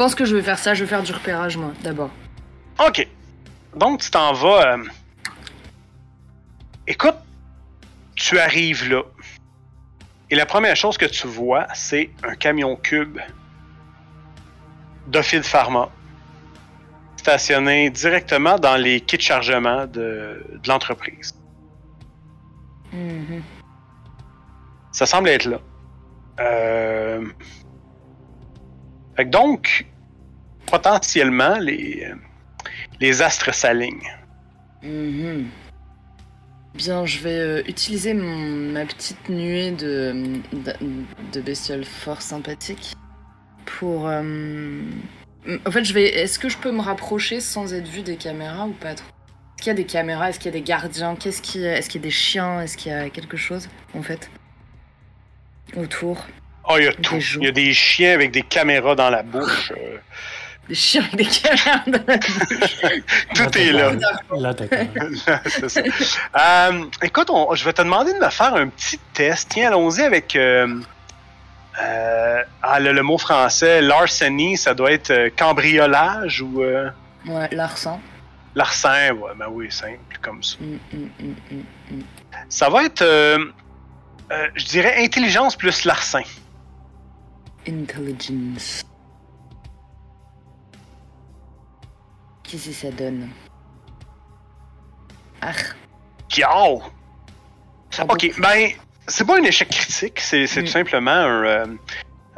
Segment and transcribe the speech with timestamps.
[0.00, 2.08] pense que je vais faire ça, je vais faire du repérage moi, d'abord.
[2.78, 3.06] Ok.
[3.76, 4.78] Donc, tu t'en vas.
[4.78, 4.84] euh,
[6.86, 7.16] Écoute,
[8.14, 9.02] tu arrives là.
[10.30, 13.18] Et la première chose que tu vois, c'est un camion cube
[15.08, 15.90] d'Ophid Pharma
[17.16, 21.34] stationné directement dans les kits de chargement de, de l'entreprise.
[22.90, 23.42] Mhm.
[24.92, 25.58] Ça semble être là.
[26.40, 27.26] Euh...
[29.14, 29.84] Fait que donc,
[30.70, 32.14] potentiellement, les, euh,
[33.00, 34.10] les astres s'alignent.
[34.82, 35.46] Mhm.
[36.74, 40.14] Bien, je vais euh, utiliser mon- ma petite nuée de,
[40.52, 40.72] de,
[41.32, 42.94] de bestioles fort sympathiques
[43.66, 44.06] pour.
[44.08, 44.80] euh,
[45.66, 46.04] En fait, je vais.
[46.08, 49.06] Est-ce que je peux me rapprocher sans être vu des caméras ou pas trop?
[49.08, 50.30] Est-ce qu'il y a des caméras?
[50.30, 51.16] Est-ce qu'il y a des gardiens?
[51.16, 51.62] Qu'est-ce qui...
[51.64, 52.62] Est-ce qu'il y a des chiens?
[52.62, 54.30] Est-ce qu'il y a quelque chose en fait
[55.76, 56.24] autour?
[56.68, 57.16] Oh, il y a tout.
[57.16, 59.72] Il y a des chiens avec des caméras dans la bouche.
[60.70, 63.02] Des chiens avec des caméras dans la bouche.
[63.34, 63.92] tout est là.
[64.38, 65.40] Là, d'accord.
[65.46, 66.70] C'est ça.
[66.70, 69.48] Euh, écoute, on- je vais te demander de me faire un petit test.
[69.50, 70.80] Tiens, allons-y avec euh,
[71.82, 73.82] euh, ah, le, le mot français.
[73.82, 76.88] Larceny, ça doit être euh, cambriolage ou euh,
[77.26, 77.98] Ouais, larcin.
[78.54, 79.10] larcin.
[79.14, 80.56] Ouais, ben oui, simple comme ça.
[80.60, 82.02] Mm, mm, mm, mm, mm.
[82.48, 83.44] Ça va être, euh,
[84.30, 86.22] euh, je dirais, intelligence plus larcin.
[87.68, 88.84] Intelligence.
[92.50, 93.28] Qu'est-ce que ça donne
[95.40, 95.52] Ah,
[97.96, 98.14] pardon.
[98.14, 98.70] Ok, ben,
[99.06, 100.64] c'est pas un échec critique, c'est c'est Mm.
[100.64, 101.66] tout simplement un, euh,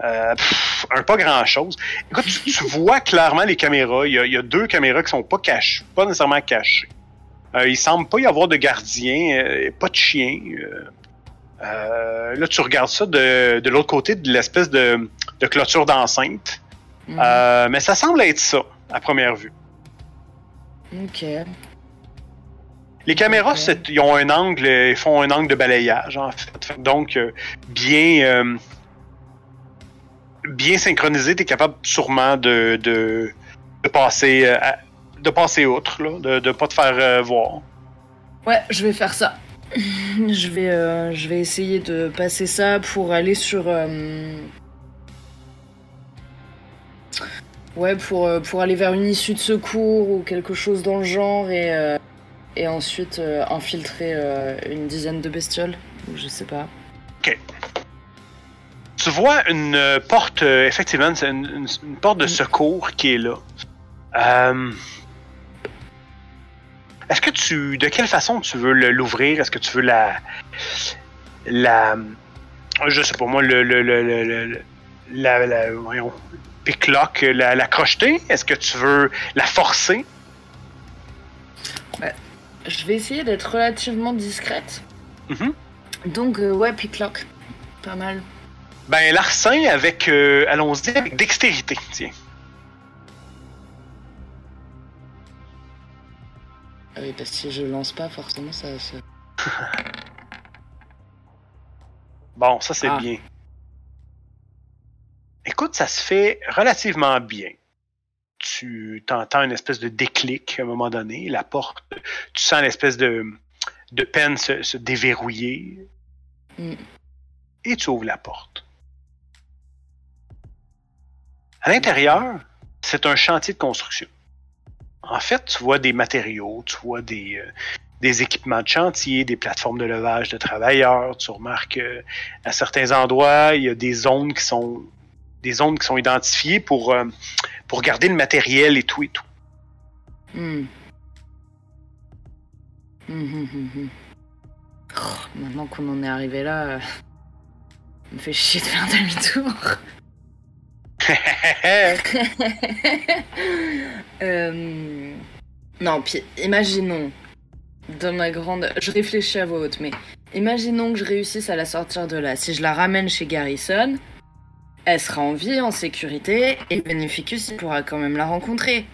[0.04, 1.76] euh, pff, un pas grand chose.
[2.10, 4.06] Écoute, tu, tu vois clairement les caméras.
[4.06, 6.88] Il y, a, il y a deux caméras qui sont pas cachées, pas nécessairement cachées.
[7.54, 10.38] Euh, il semble pas y avoir de gardien, euh, pas de chien.
[11.60, 15.08] là, tu regardes ça de, de l'autre côté de l'espèce de,
[15.40, 16.60] de clôture d'enceinte.
[17.10, 19.52] Euh, mais ça semble être ça, à première vue.
[20.92, 21.24] Ok.
[23.06, 23.58] Les caméras, Ok.
[23.58, 26.80] c'est- ils ont un angle, ils font un angle de balayage, en fait.
[26.80, 27.32] Donc, euh,
[27.68, 28.56] bien, euh,
[30.48, 33.32] bien synchronisé, tu es capable sûrement de, de,
[33.82, 34.56] de passer, euh,
[35.20, 37.60] de passer outre, là, de ne pas te faire voir.
[38.46, 39.34] Ouais, je vais faire ça.
[39.74, 43.64] je, vais, je vais essayer de passer ça pour aller sur.
[47.76, 51.04] Ouais, pour, euh, pour aller vers une issue de secours ou quelque chose dans le
[51.04, 51.98] genre et, euh,
[52.56, 55.76] et ensuite euh, infiltrer euh, une dizaine de bestioles.
[56.08, 56.66] Ou je sais pas.
[58.96, 59.76] Tu vois une
[60.08, 63.34] porte, effectivement, c'est une, une- une porte de secours qui est là.
[67.10, 67.78] Est-ce que tu.
[67.78, 69.40] De quelle façon tu veux l'ouvrir?
[69.40, 70.14] Est-ce que tu veux la.
[71.46, 71.96] La.
[72.86, 73.62] Je sais pas moi, le.
[73.64, 74.62] le, le, le- le- le-
[75.12, 75.46] la.
[75.46, 76.12] la voyons.
[76.64, 78.20] Picklock, la, la crocheter?
[78.28, 80.04] Est-ce que tu veux la forcer?
[82.64, 84.82] Je vais essayer d'être relativement discrète.
[85.28, 85.52] Mhm.
[86.06, 87.26] Donc, euh, ouais, picklock.
[87.82, 88.22] Pas mal.
[88.88, 90.08] Ben, larcin avec.
[90.08, 92.10] euh, Allons-y avec dextérité, tiens.
[96.94, 98.68] Ah oui, parce que si je lance pas, forcément, ça.
[98.78, 98.96] ça...
[102.36, 102.98] Bon, ça c'est Ah.
[103.00, 103.18] bien.
[105.44, 107.50] Écoute, ça se fait relativement bien.
[108.38, 111.84] Tu t'entends une espèce de déclic à un moment donné, la porte,
[112.32, 113.24] tu sens l'espèce de,
[113.92, 115.88] de peine se, se déverrouiller
[116.58, 116.74] Mm.
[117.64, 118.64] et tu ouvres la porte.
[121.62, 122.40] À l'intérieur,
[122.80, 124.08] c'est un chantier de construction.
[125.02, 127.50] En fait, tu vois des matériaux, tu vois des, euh,
[128.00, 131.16] des équipements de chantier, des plateformes de levage de travailleurs.
[131.16, 132.02] Tu remarques euh,
[132.44, 134.82] à certains endroits, il y a des zones qui sont
[135.42, 137.04] des zones qui sont identifiées pour, euh,
[137.68, 139.24] pour garder le matériel et tout et tout.
[140.34, 140.64] Hmm.
[143.08, 143.88] Hmm, hmm.
[144.96, 145.00] Oh,
[145.36, 146.88] maintenant qu'on en est arrivé là, euh, ça
[148.12, 149.52] me fait chier de faire demi-tour.
[154.22, 155.12] Euh,
[155.80, 157.10] Non, puis imaginons,
[158.00, 158.72] dans ma grande...
[158.80, 159.90] Je réfléchis à voix haute, mais
[160.32, 162.36] imaginons que je réussisse à la sortir de là.
[162.36, 163.98] Si je la ramène chez Garrison,
[164.84, 168.86] elle sera en vie, en sécurité, et Beneficus, il pourra quand même la rencontrer.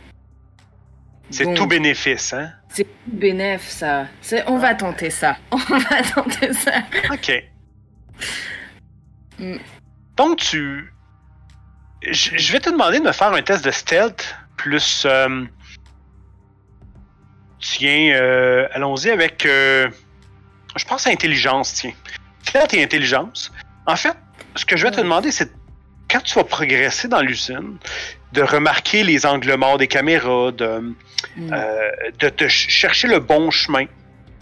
[1.30, 2.50] C'est tout bénéfice, hein?
[2.70, 4.06] C'est bénéf, ça.
[4.22, 4.44] C'est...
[4.48, 5.36] On va tenter ça.
[5.50, 6.72] On va tenter ça.
[7.12, 7.32] OK.
[9.38, 9.56] Mm.
[10.16, 10.92] Donc, tu.
[12.10, 15.04] Je je vais te demander de me faire un test de stealth plus.
[15.06, 15.44] euh,
[17.60, 19.44] Tiens, euh, allons-y avec.
[19.44, 19.88] euh,
[20.76, 21.92] Je pense à intelligence, tiens.
[22.44, 23.52] Stealth et intelligence.
[23.86, 24.14] En fait,
[24.54, 25.50] ce que je vais te demander, c'est
[26.10, 27.76] quand tu vas progresser dans l'usine,
[28.32, 30.94] de remarquer les angles morts des caméras, de,
[31.36, 31.52] Mm.
[31.52, 33.84] euh, de ch- chercher le bon chemin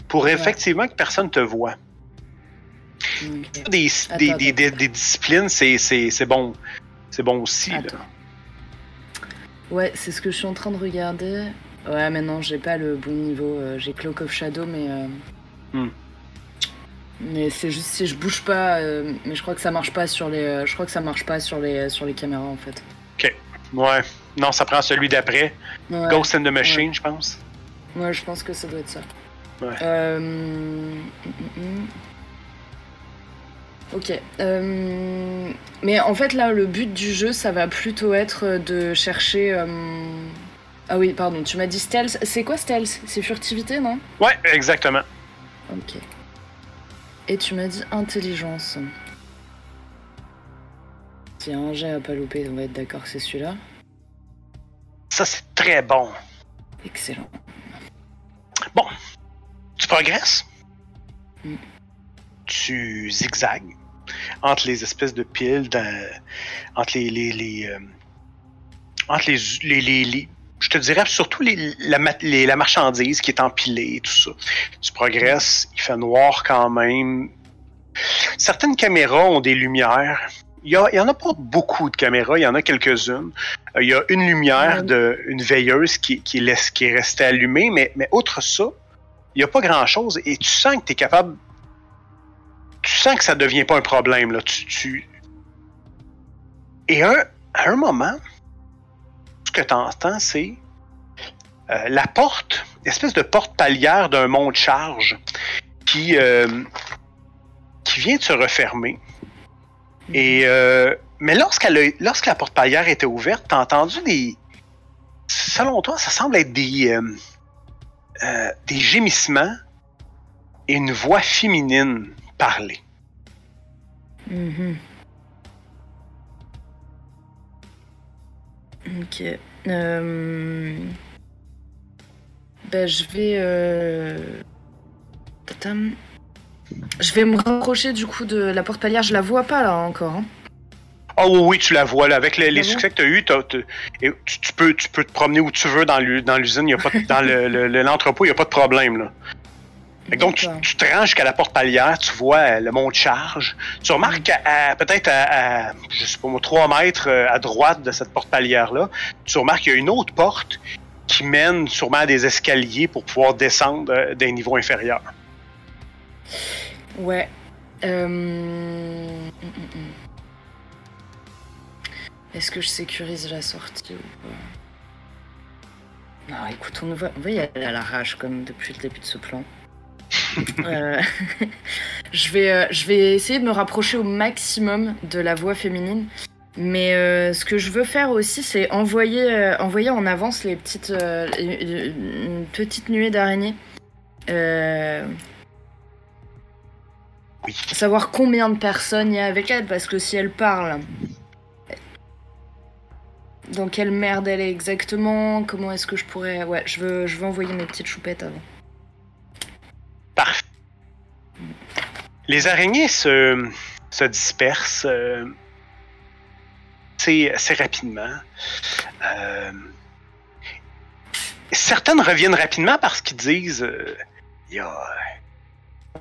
[0.07, 0.33] pour Ouais.
[0.33, 1.75] effectivement que personne te voit.
[3.23, 3.69] Ok.
[3.69, 4.37] Des, Attends, des, attends.
[4.37, 5.77] des, des- des disciplines, c'est,
[6.25, 6.53] bon.
[7.09, 7.71] C'est bon aussi.
[7.71, 7.79] là.
[9.71, 11.45] Ouais, c'est ce que je suis en train de regarder.
[11.87, 13.57] Ouais, mais non, j'ai pas le bon niveau.
[13.59, 14.87] euh, j'ai Cloak of Shadow, mais.
[14.89, 15.07] euh,
[15.73, 15.89] Hmm.
[17.19, 18.77] Mais c'est juste si je bouge pas.
[18.77, 20.37] euh, Mais je crois que ça marche pas sur les.
[20.43, 22.81] euh, Je crois que ça marche pas sur les sur les caméras en fait.
[23.73, 23.99] Ouais.
[24.37, 25.53] Non, ça prend celui d'après.
[25.89, 26.07] Ouais.
[26.09, 27.37] Ghost in the Machine, je pense.
[27.97, 29.01] Ouais, je pense que ça doit être ça.
[29.61, 29.73] Ouais.
[29.81, 30.93] Euh.
[33.93, 34.11] Ok.
[34.39, 35.51] euh,
[35.83, 39.53] Mais en fait, là, le but du jeu, ça va plutôt être de chercher.
[39.53, 39.65] euh,
[40.89, 42.17] Ah oui, pardon, tu m'as dit stealth.
[42.21, 43.01] C'est quoi stealth?
[43.05, 43.99] C'est furtivité, non?
[44.21, 45.01] Ouais, exactement.
[45.73, 45.95] Ok.
[47.27, 48.77] Et tu m'as dit intelligence.
[51.39, 53.55] Tiens, un jet à pas louper, on va être d'accord c'est celui-là.
[55.09, 56.09] Ça, c'est très bon.
[56.85, 57.27] Excellent.
[59.77, 60.45] Tu progresses?
[61.45, 61.55] Mm.
[62.45, 63.75] Tu zigzags
[64.41, 66.09] entre les espèces de piles, dans-
[66.75, 67.09] entre les.
[67.09, 67.79] les, les, euh,
[69.07, 70.29] entre les, les, les- les-
[70.59, 74.11] Je te dirais surtout les, la, mat- les- la marchandise qui est empilée et tout
[74.11, 74.31] ça.
[74.81, 77.29] Tu progresses, il fait noir quand même.
[78.37, 80.19] Certaines caméras ont des lumières.
[80.63, 82.61] Il y, a- il y en a pas beaucoup de caméras, il y en a
[82.61, 83.31] quelques-unes.
[83.75, 87.23] Euh, Il y a une lumière de une veilleuse qui, qui, laisse, qui est restée
[87.25, 88.65] allumée, mais, mais outre ça,
[89.35, 91.35] il n'y a pas grand-chose et tu sens que tu es capable.
[92.81, 94.31] Tu sens que ça devient pas un problème.
[94.31, 94.41] Là.
[94.41, 95.09] Tu, tu-
[96.87, 97.15] Et un,
[97.53, 98.15] à un moment,
[99.57, 100.53] que tu entends, c'est
[101.69, 105.17] euh, la porte, espèce de porte palière d'un mont de charge
[105.85, 106.63] qui, euh,
[107.83, 108.99] qui vient de se refermer.
[110.13, 114.35] Et, euh, mais lorsqu'elle lorsque la porte palière était ouverte, t'as entendu des.
[115.27, 116.97] Selon toi, ça semble être des.
[118.67, 119.55] des gémissements
[120.67, 122.79] et une voix féminine parler.
[124.29, 124.77] Mhm.
[129.01, 129.23] Ok.
[129.67, 130.77] Euh...
[132.71, 133.35] Ben, je vais.
[133.37, 134.17] Euh...
[136.99, 139.03] Je vais me rapprocher du coup de la porte palière.
[139.03, 140.13] Je la vois pas là encore.
[140.13, 140.25] hein.
[141.19, 142.15] Oh oui, tu la vois là.
[142.15, 143.57] Avec les, succès que tu as eus, t'as- t'as-
[144.03, 146.67] et tu, tu peux, tu peux te promener où tu veux dans l'u- dans l'usine.
[146.67, 148.97] y a pas de- Dans le- le- le- l'entrepôt, il n'y a pas de problème.
[148.97, 149.11] Là.
[150.15, 153.57] Donc, tu, te rends jusqu'à la porte palière, tu vois euh, le mont de charge.
[153.83, 154.31] Tu remarques
[154.79, 158.29] peut-être à, à, je sais pas moi, 3 mètres euh, à droite de cette porte
[158.29, 158.89] palière-là,
[159.25, 160.61] tu remarques qu'il y a une autre porte
[161.07, 165.01] qui mène sûrement à des escaliers pour pouvoir descendre euh, d'un niveau inférieur.
[166.97, 167.27] Ouais.
[167.83, 169.29] Euh...
[172.33, 174.29] Est-ce que je sécurise la sortie ou pas?
[176.29, 179.05] Non, écoute, on voit, on voit y aller à l'arrache comme depuis le début de
[179.05, 179.43] ce plan.
[180.59, 181.01] Euh,
[182.11, 186.05] je, vais, euh, je vais essayer de me rapprocher au maximum de la voix féminine.
[186.57, 190.55] Mais euh, ce que je veux faire aussi, c'est envoyer, euh, envoyer en avance les
[190.55, 193.53] petites, euh, une une petite nuée d'araignées.
[197.45, 197.53] Oui.
[197.71, 200.81] savoir combien de personnes il y a avec elle, parce que si elle parle,
[203.53, 206.43] dans quelle merde elle est exactement, comment est-ce que je pourrais...
[206.43, 208.41] Ouais, je veux, je veux envoyer mes petites choupettes avant.
[212.27, 213.49] Les araignées se,
[213.89, 215.25] se dispersent euh,
[216.99, 218.15] assez, assez rapidement.
[219.03, 219.51] Euh,
[221.51, 223.95] certaines reviennent rapidement parce qu'ils disent euh,
[224.49, 224.69] il y a,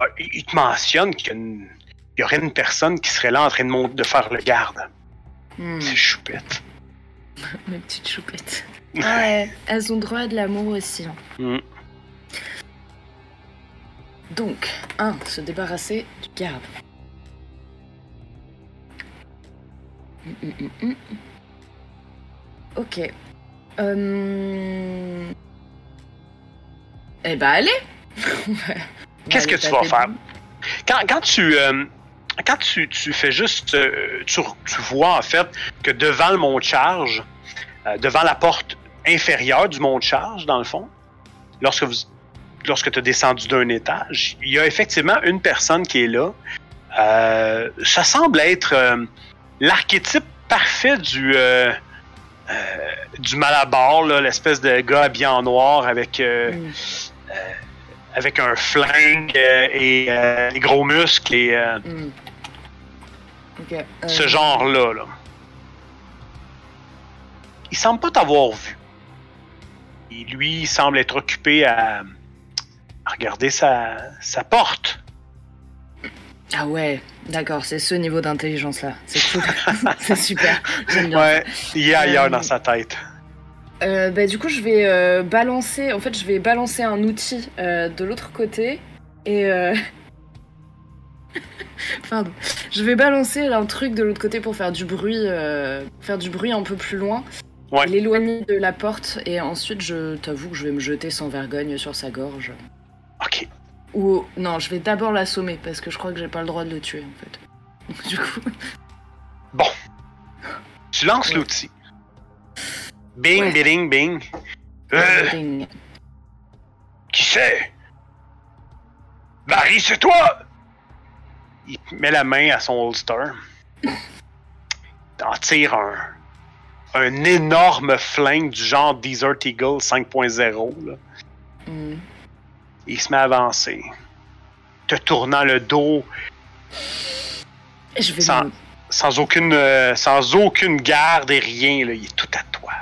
[0.01, 1.69] euh, ils te mentionnent qu'il y, a une-
[2.17, 4.41] il y aurait une personne qui serait là en train de, monter, de faire le
[4.41, 4.79] garde.
[5.59, 6.63] Hmm, C'est choupette.
[7.69, 8.65] mes petites choupettes.
[8.95, 11.05] Ouais, elles ont droit à de l'amour aussi.
[11.05, 11.15] hein.
[11.39, 11.59] Mm.
[14.33, 14.69] Donc,
[14.99, 15.17] 1.
[15.25, 16.63] Se débarrasser du garde.
[20.27, 20.97] Hum, hum, hum.
[22.77, 23.13] Ok.
[23.79, 25.33] Euh...
[27.25, 27.71] Eh ben, allez
[29.29, 30.09] Qu'est-ce que tu vas faire?
[30.87, 31.85] Quand, quand tu euh,
[32.45, 34.41] quand tu, tu fais juste euh, tu,
[34.91, 35.47] vois en fait
[35.83, 37.23] que devant le mont de charge,
[37.99, 40.89] devant la porte inférieure du mont de charge, dans le fond,
[41.61, 41.95] lorsque vous
[42.67, 46.33] lorsque tu as descendu d'un étage, il y a effectivement une personne qui est là.
[46.99, 49.05] Euh, ça semble être euh,
[49.61, 51.73] l'archétype parfait du euh,
[53.19, 56.23] du malabar, l'espèce de gars habillé en noir avec
[58.15, 60.07] avec un flingue et
[60.53, 61.57] des gros muscles et
[63.73, 64.93] euh, ce genre-là.
[64.93, 65.07] Là.
[67.71, 68.77] il semble pas t'avoir vu.
[70.11, 72.03] Et lui, il semble être occupé à,
[73.07, 74.99] à regarder sa, sa porte.
[76.57, 78.95] Ah ouais, d'accord, c'est ce niveau d'intelligence là.
[79.07, 79.43] C'est cool.
[79.99, 80.61] c'est super.
[80.89, 81.19] J'aime bien.
[81.19, 81.45] Ouais,
[81.75, 82.97] il est ailleurs Euh, dans sa tête.
[83.83, 85.93] Euh, bah, du coup, je vais euh, balancer.
[85.93, 88.81] En fait, je vais balancer un outil euh, de l'autre côté
[89.27, 89.45] et.
[89.47, 89.75] euh,
[92.11, 92.31] Pardon.
[92.73, 95.27] Je vais balancer un truc de l'autre côté pour faire du bruit,
[96.01, 97.23] faire du bruit un peu plus loin,
[97.71, 97.87] Ouais.
[97.87, 99.19] l'éloigner de la porte.
[99.27, 102.53] Et ensuite, je t'avoue que je vais me jeter sans vergogne sur sa gorge.
[103.95, 106.65] Ou non, je vais d'abord l'assommer parce que je crois que j'ai pas le droit
[106.65, 107.39] de le tuer en fait.
[107.89, 108.41] Donc, du coup,
[110.93, 111.35] Tu lances Ouais.
[111.37, 111.71] l'outil.
[113.17, 113.63] Bing, Ouais.
[113.63, 114.25] bing, bing.
[114.93, 115.67] Euh, ding.
[117.13, 117.73] qui c'est?
[119.47, 120.39] Barry, c'est toi!
[121.69, 123.15] Il met la main à son holster.
[125.19, 125.95] T'en tire un,
[126.95, 130.87] un énorme flingue du genre Desert Eagle 5.0.
[130.87, 130.95] là.
[132.87, 133.83] Il se met à avancer.
[134.87, 136.05] Te tournant le dos
[137.99, 138.53] je vais Sans- me-
[138.91, 141.87] sans aucune, euh, sans aucune garde et rien.
[141.87, 141.93] Là.
[141.95, 142.73] Il est tout à toi.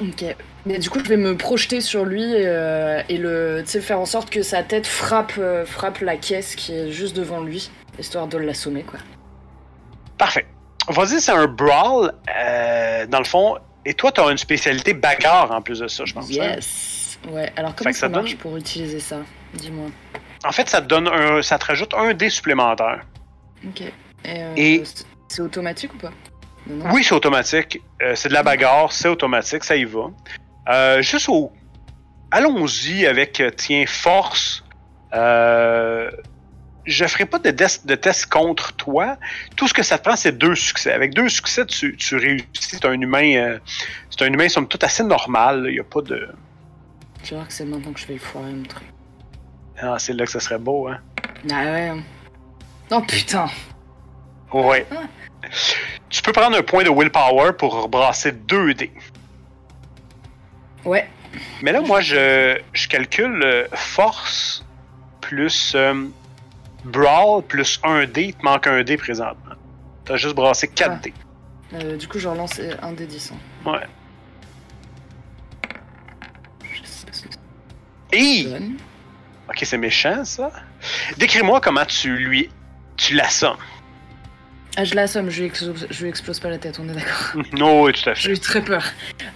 [0.00, 0.24] Ok.
[0.66, 4.30] Mais du coup, je vais me projeter sur lui euh, et le, faire en sorte
[4.30, 8.38] que sa tête frappe, euh, frappe la caisse qui est juste devant lui, histoire de
[8.38, 8.98] l'assommer, quoi.
[10.18, 10.46] Parfait.
[10.88, 12.12] Vas-y, c'est un brawl,
[13.08, 13.56] dans le fond.
[13.84, 16.30] Et toi, tu as une spécialité bagarre en plus de ça, je pense.
[16.38, 16.56] hein?
[17.28, 17.52] Ouais.
[17.56, 19.18] Alors comment ça, ça marche donne- pour utiliser ça
[19.54, 19.88] Dis-moi?
[20.44, 23.02] En fait, ça te donne un, ça te rajoute un dé supplémentaire.
[23.66, 23.80] Ok.
[23.82, 23.92] Et,
[24.26, 24.82] euh, Et-
[25.28, 26.12] c'est- automatique ou pas?
[26.66, 26.94] Non, non?
[26.94, 27.80] Oui, c'est automatique.
[28.02, 30.06] Euh, c'est de la bagarre, c'est automatique, ça y va.
[30.68, 31.52] Euh, juste au.
[32.30, 34.64] Allons-y avec, tiens, force.
[35.12, 36.10] Euh,
[36.86, 39.16] je ferai pas de, test- de test contre toi.
[39.56, 40.92] Tout ce que ça te prend, c'est deux succès.
[40.92, 42.46] Avec deux succès, tu, tu réussis.
[42.54, 43.34] C'est un humain.
[43.36, 43.58] euh,
[44.10, 45.64] c'est un humain, somme toute, assez normal.
[45.68, 46.28] Il n'y a pas de.
[47.22, 48.84] Tu vois que c'est maintenant que je vais le foirer mon truc.
[49.80, 50.98] Ah, c'est là que ça serait beau, hein.
[51.50, 51.92] Ah ouais.
[52.90, 53.46] Oh putain.
[54.52, 54.86] Ouais.
[54.90, 55.48] Ah.
[56.08, 58.92] Tu peux prendre un point de willpower pour brasser deux dés.
[60.84, 61.08] Ouais.
[61.62, 64.64] Mais là, moi, je, je calcule euh, force
[65.20, 66.08] plus euh,
[66.84, 68.24] brawl plus un dé.
[68.24, 69.54] Il te manque un dé présentement.
[70.04, 70.96] T'as juste brassé 4 Ah.
[71.02, 71.14] dés.
[71.74, 73.32] Euh, du coup, je relance un des 10.
[73.32, 73.70] hein.
[73.72, 73.86] Ouais.
[79.48, 80.50] Ok, c'est méchant, ça.
[81.18, 82.50] Décris-moi comment tu lui...
[82.96, 83.56] Tu l'assommes.
[84.76, 85.44] Ah, je l'assomme, je,
[85.90, 87.42] je lui explose pas la tête, on est d'accord.
[87.52, 88.20] non, oui, tout à fait.
[88.20, 88.84] J'ai eu très peur.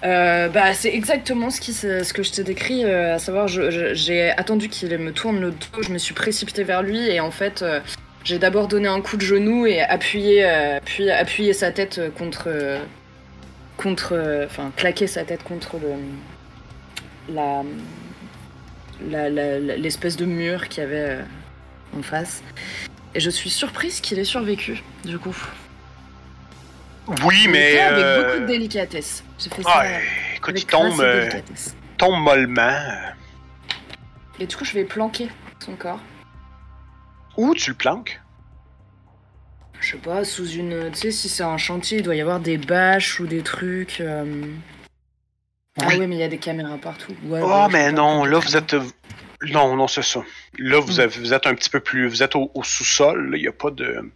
[0.05, 4.31] Euh, bah, c'est exactement ce, qui, ce que je t'ai décrit, euh, à savoir, j'ai
[4.37, 7.63] attendu qu'il me tourne le dos, je me suis précipitée vers lui et en fait,
[7.63, 7.81] euh,
[8.23, 10.47] j'ai d'abord donné un coup de genou et appuyé,
[10.85, 12.49] puis appuyé sa tête contre,
[13.77, 17.63] contre, enfin, claqué sa tête contre le, la-
[19.01, 21.23] l'espèce de mur qu'il y avait euh,
[21.99, 22.43] en face.
[23.15, 25.37] Et je suis surprise qu'il ait survécu, du coup.
[27.25, 27.79] Oui, mais...
[27.79, 29.23] avec euh, beaucoup de délicatesse.
[29.39, 29.71] J'ai fait ça.
[29.75, 29.85] ah,
[30.37, 31.31] écoute, avec il tombe, euh,
[31.99, 32.81] tombe mollement.
[34.41, 35.29] Et du coup, je vais planquer
[35.65, 36.01] son corps.
[37.37, 38.21] Où tu le planques?
[39.81, 40.91] Je sais pas, sous une.
[40.93, 44.01] Tu sais, si c'est un chantier, il doit y avoir des bâches ou des trucs.
[44.01, 44.25] euh,
[45.81, 46.07] Ah Oui.
[46.07, 47.13] mais il y a des caméras partout.
[47.25, 48.77] Ouais, Oh, ouais, mais non, là, vous êtes...
[49.51, 50.21] Non, non, c'est ça.
[50.59, 51.01] Là, vous, Mm.
[51.01, 52.07] avez- vous êtes un petit peu plus...
[52.09, 54.13] Vous êtes au, au sous-sol, il n'y a pas de...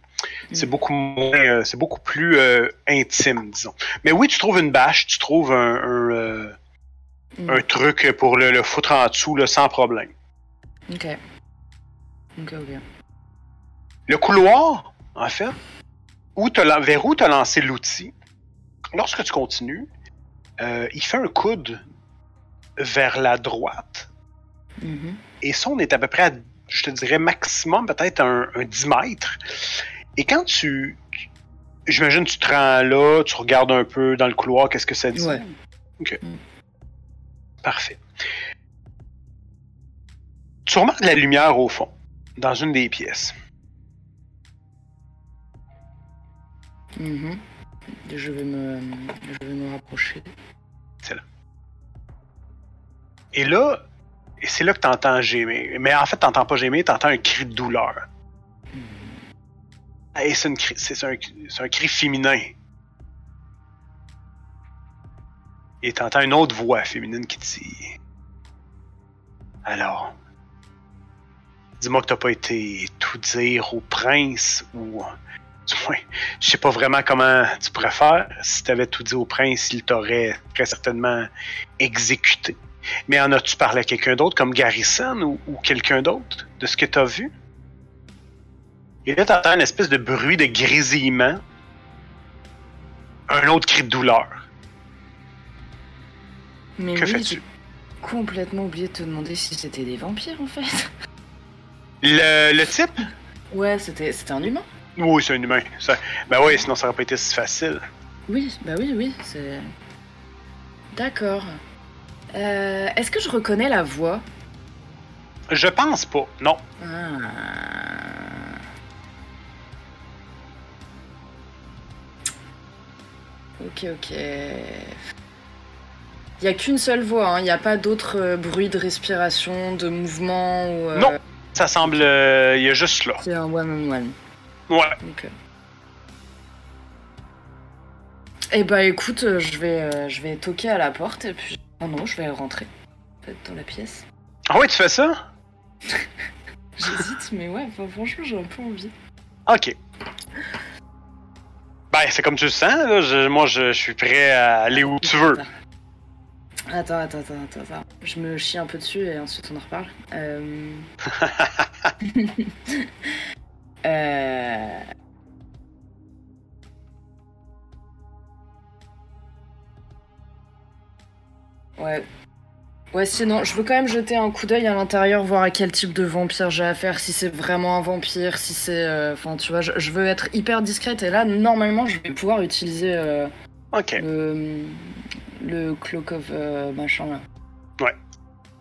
[0.53, 0.69] C'est Mm.
[0.69, 1.37] beaucoup moins...
[1.37, 3.73] euh, c'est beaucoup plus euh, intime, disons.
[4.03, 6.53] Mais oui, tu trouves une bâche, tu trouves un, un, euh,
[7.37, 7.49] Mm.
[7.51, 10.09] un truc pour le, le foutre en dessous, là, sans problème.
[10.91, 11.05] Ok.
[12.41, 12.79] Ok, ok.
[14.07, 15.49] Le couloir, en fait,
[16.35, 16.49] où
[16.81, 18.13] vers où tu as lancé l'outil,
[18.93, 19.87] lorsque tu continues,
[20.61, 21.79] euh, il fait un coude
[22.77, 24.09] vers la droite.
[24.81, 25.15] Mhm.
[25.41, 26.31] Et ça, on est à peu près à,
[26.67, 29.37] je te dirais, maximum peut-être un, un 10 mètres.
[30.17, 30.97] Et quand tu.
[31.87, 35.11] J'imagine tu te rends là, tu regardes un peu dans le couloir, qu'est-ce que ça
[35.11, 35.25] dit?
[35.25, 35.41] Ouais.
[35.99, 36.19] Ok.
[36.21, 36.35] Mm.
[37.63, 37.97] Parfait.
[40.65, 41.89] Tu remarques de la lumière au fond,
[42.37, 43.33] dans une des pièces.
[46.99, 47.39] Mhm.
[48.15, 48.79] Je vais me.
[49.23, 50.23] Je vais me rapprocher.
[53.33, 53.85] Et là,
[54.41, 55.79] et c'est là que tu entends gémir.
[55.79, 58.07] Mais en fait, tu n'entends pas gémir, tu entends un cri de douleur.
[60.21, 61.15] Et c'est, c'est un,
[61.47, 62.39] c'est un cri féminin.
[65.81, 67.99] Et tu entends une autre voix féminine qui dit
[69.63, 70.13] Alors,
[71.79, 75.03] dis-moi que t'as pas été tout dire au prince ou
[75.75, 75.97] Du moins,
[76.39, 78.27] je sais pas vraiment comment tu pourrais faire.
[78.41, 81.25] Si tu avais tout dit au prince, il t'aurait très certainement
[81.77, 82.55] exécuté.
[83.07, 86.75] Mais en as-tu parlé à quelqu'un d'autre, comme Garrison ou, ou quelqu'un d'autre, de ce
[86.75, 87.31] que tu as vu?
[89.05, 91.39] Et là, t'entends une espèce de bruit de grésillement.
[93.29, 94.27] Un autre cri de douleur.
[96.79, 97.41] Mais Que oui, fais-tu?
[98.01, 100.89] complètement oublié de te demander si c'était des vampires en fait.
[102.01, 102.97] Le, le type?
[103.53, 104.63] Ouais, c'était un humain.
[104.99, 105.61] Oui, c'est un humain.
[105.79, 105.95] Ça...
[106.29, 107.79] Ben oui, sinon ça aurait pas été si facile.
[108.27, 109.59] Oui, bah oui, oui, c'est.
[110.95, 111.43] D'accord.
[112.35, 114.19] Euh, Est-ce que je reconnais la voix?
[115.51, 116.27] Je pense pas.
[116.41, 116.57] Non.
[116.83, 116.87] Ah.
[123.65, 124.11] Ok, ok.
[126.41, 129.75] Il n'y a qu'une seule voix, il n'y a pas d'autres euh, bruits de respiration,
[129.75, 130.89] de mouvement ou.
[130.89, 131.11] euh, Non.
[131.53, 131.97] Ça semble.
[132.01, 133.15] euh, Il y a juste là.
[133.21, 134.11] C'est un one-on-one.
[134.69, 134.77] Ouais.
[135.09, 135.27] Ok.
[138.51, 141.59] Eh bah écoute, euh, je vais, euh, je vais toquer à la porte et puis.
[141.81, 142.67] Oh non, je vais rentrer.
[143.21, 144.05] En fait, dans la pièce.
[144.49, 145.31] Ah ouais, tu fais ça?
[146.77, 148.89] J'hésite, mais ouais, enfin, franchement, j'ai un peu envie.
[149.47, 149.75] Ok.
[151.91, 153.01] Ben, c'est comme tu le sens, là.
[153.01, 155.37] Je- moi, je, je suis prêt à aller où tu veux.
[156.71, 157.83] Attends, attends, attends, attends, attends.
[158.03, 159.87] Je me chie un peu dessus et ensuite on en reparle.
[160.13, 160.71] Euh...
[163.85, 164.79] euh...
[171.79, 172.03] Ouais.
[172.93, 175.71] Ouais, sinon, je veux quand même jeter un coup d'œil à l'intérieur, voir à quel
[175.71, 178.83] type de vampire j'ai affaire, si c'est vraiment un vampire, si c'est...
[178.83, 182.09] euh, Enfin, tu vois, je, je veux être hyper discrète et là, normalement, je vais
[182.09, 183.27] pouvoir utiliser euh,
[183.71, 183.95] Ok.
[184.01, 184.63] le,
[185.45, 187.19] le cloak of euh, machin là.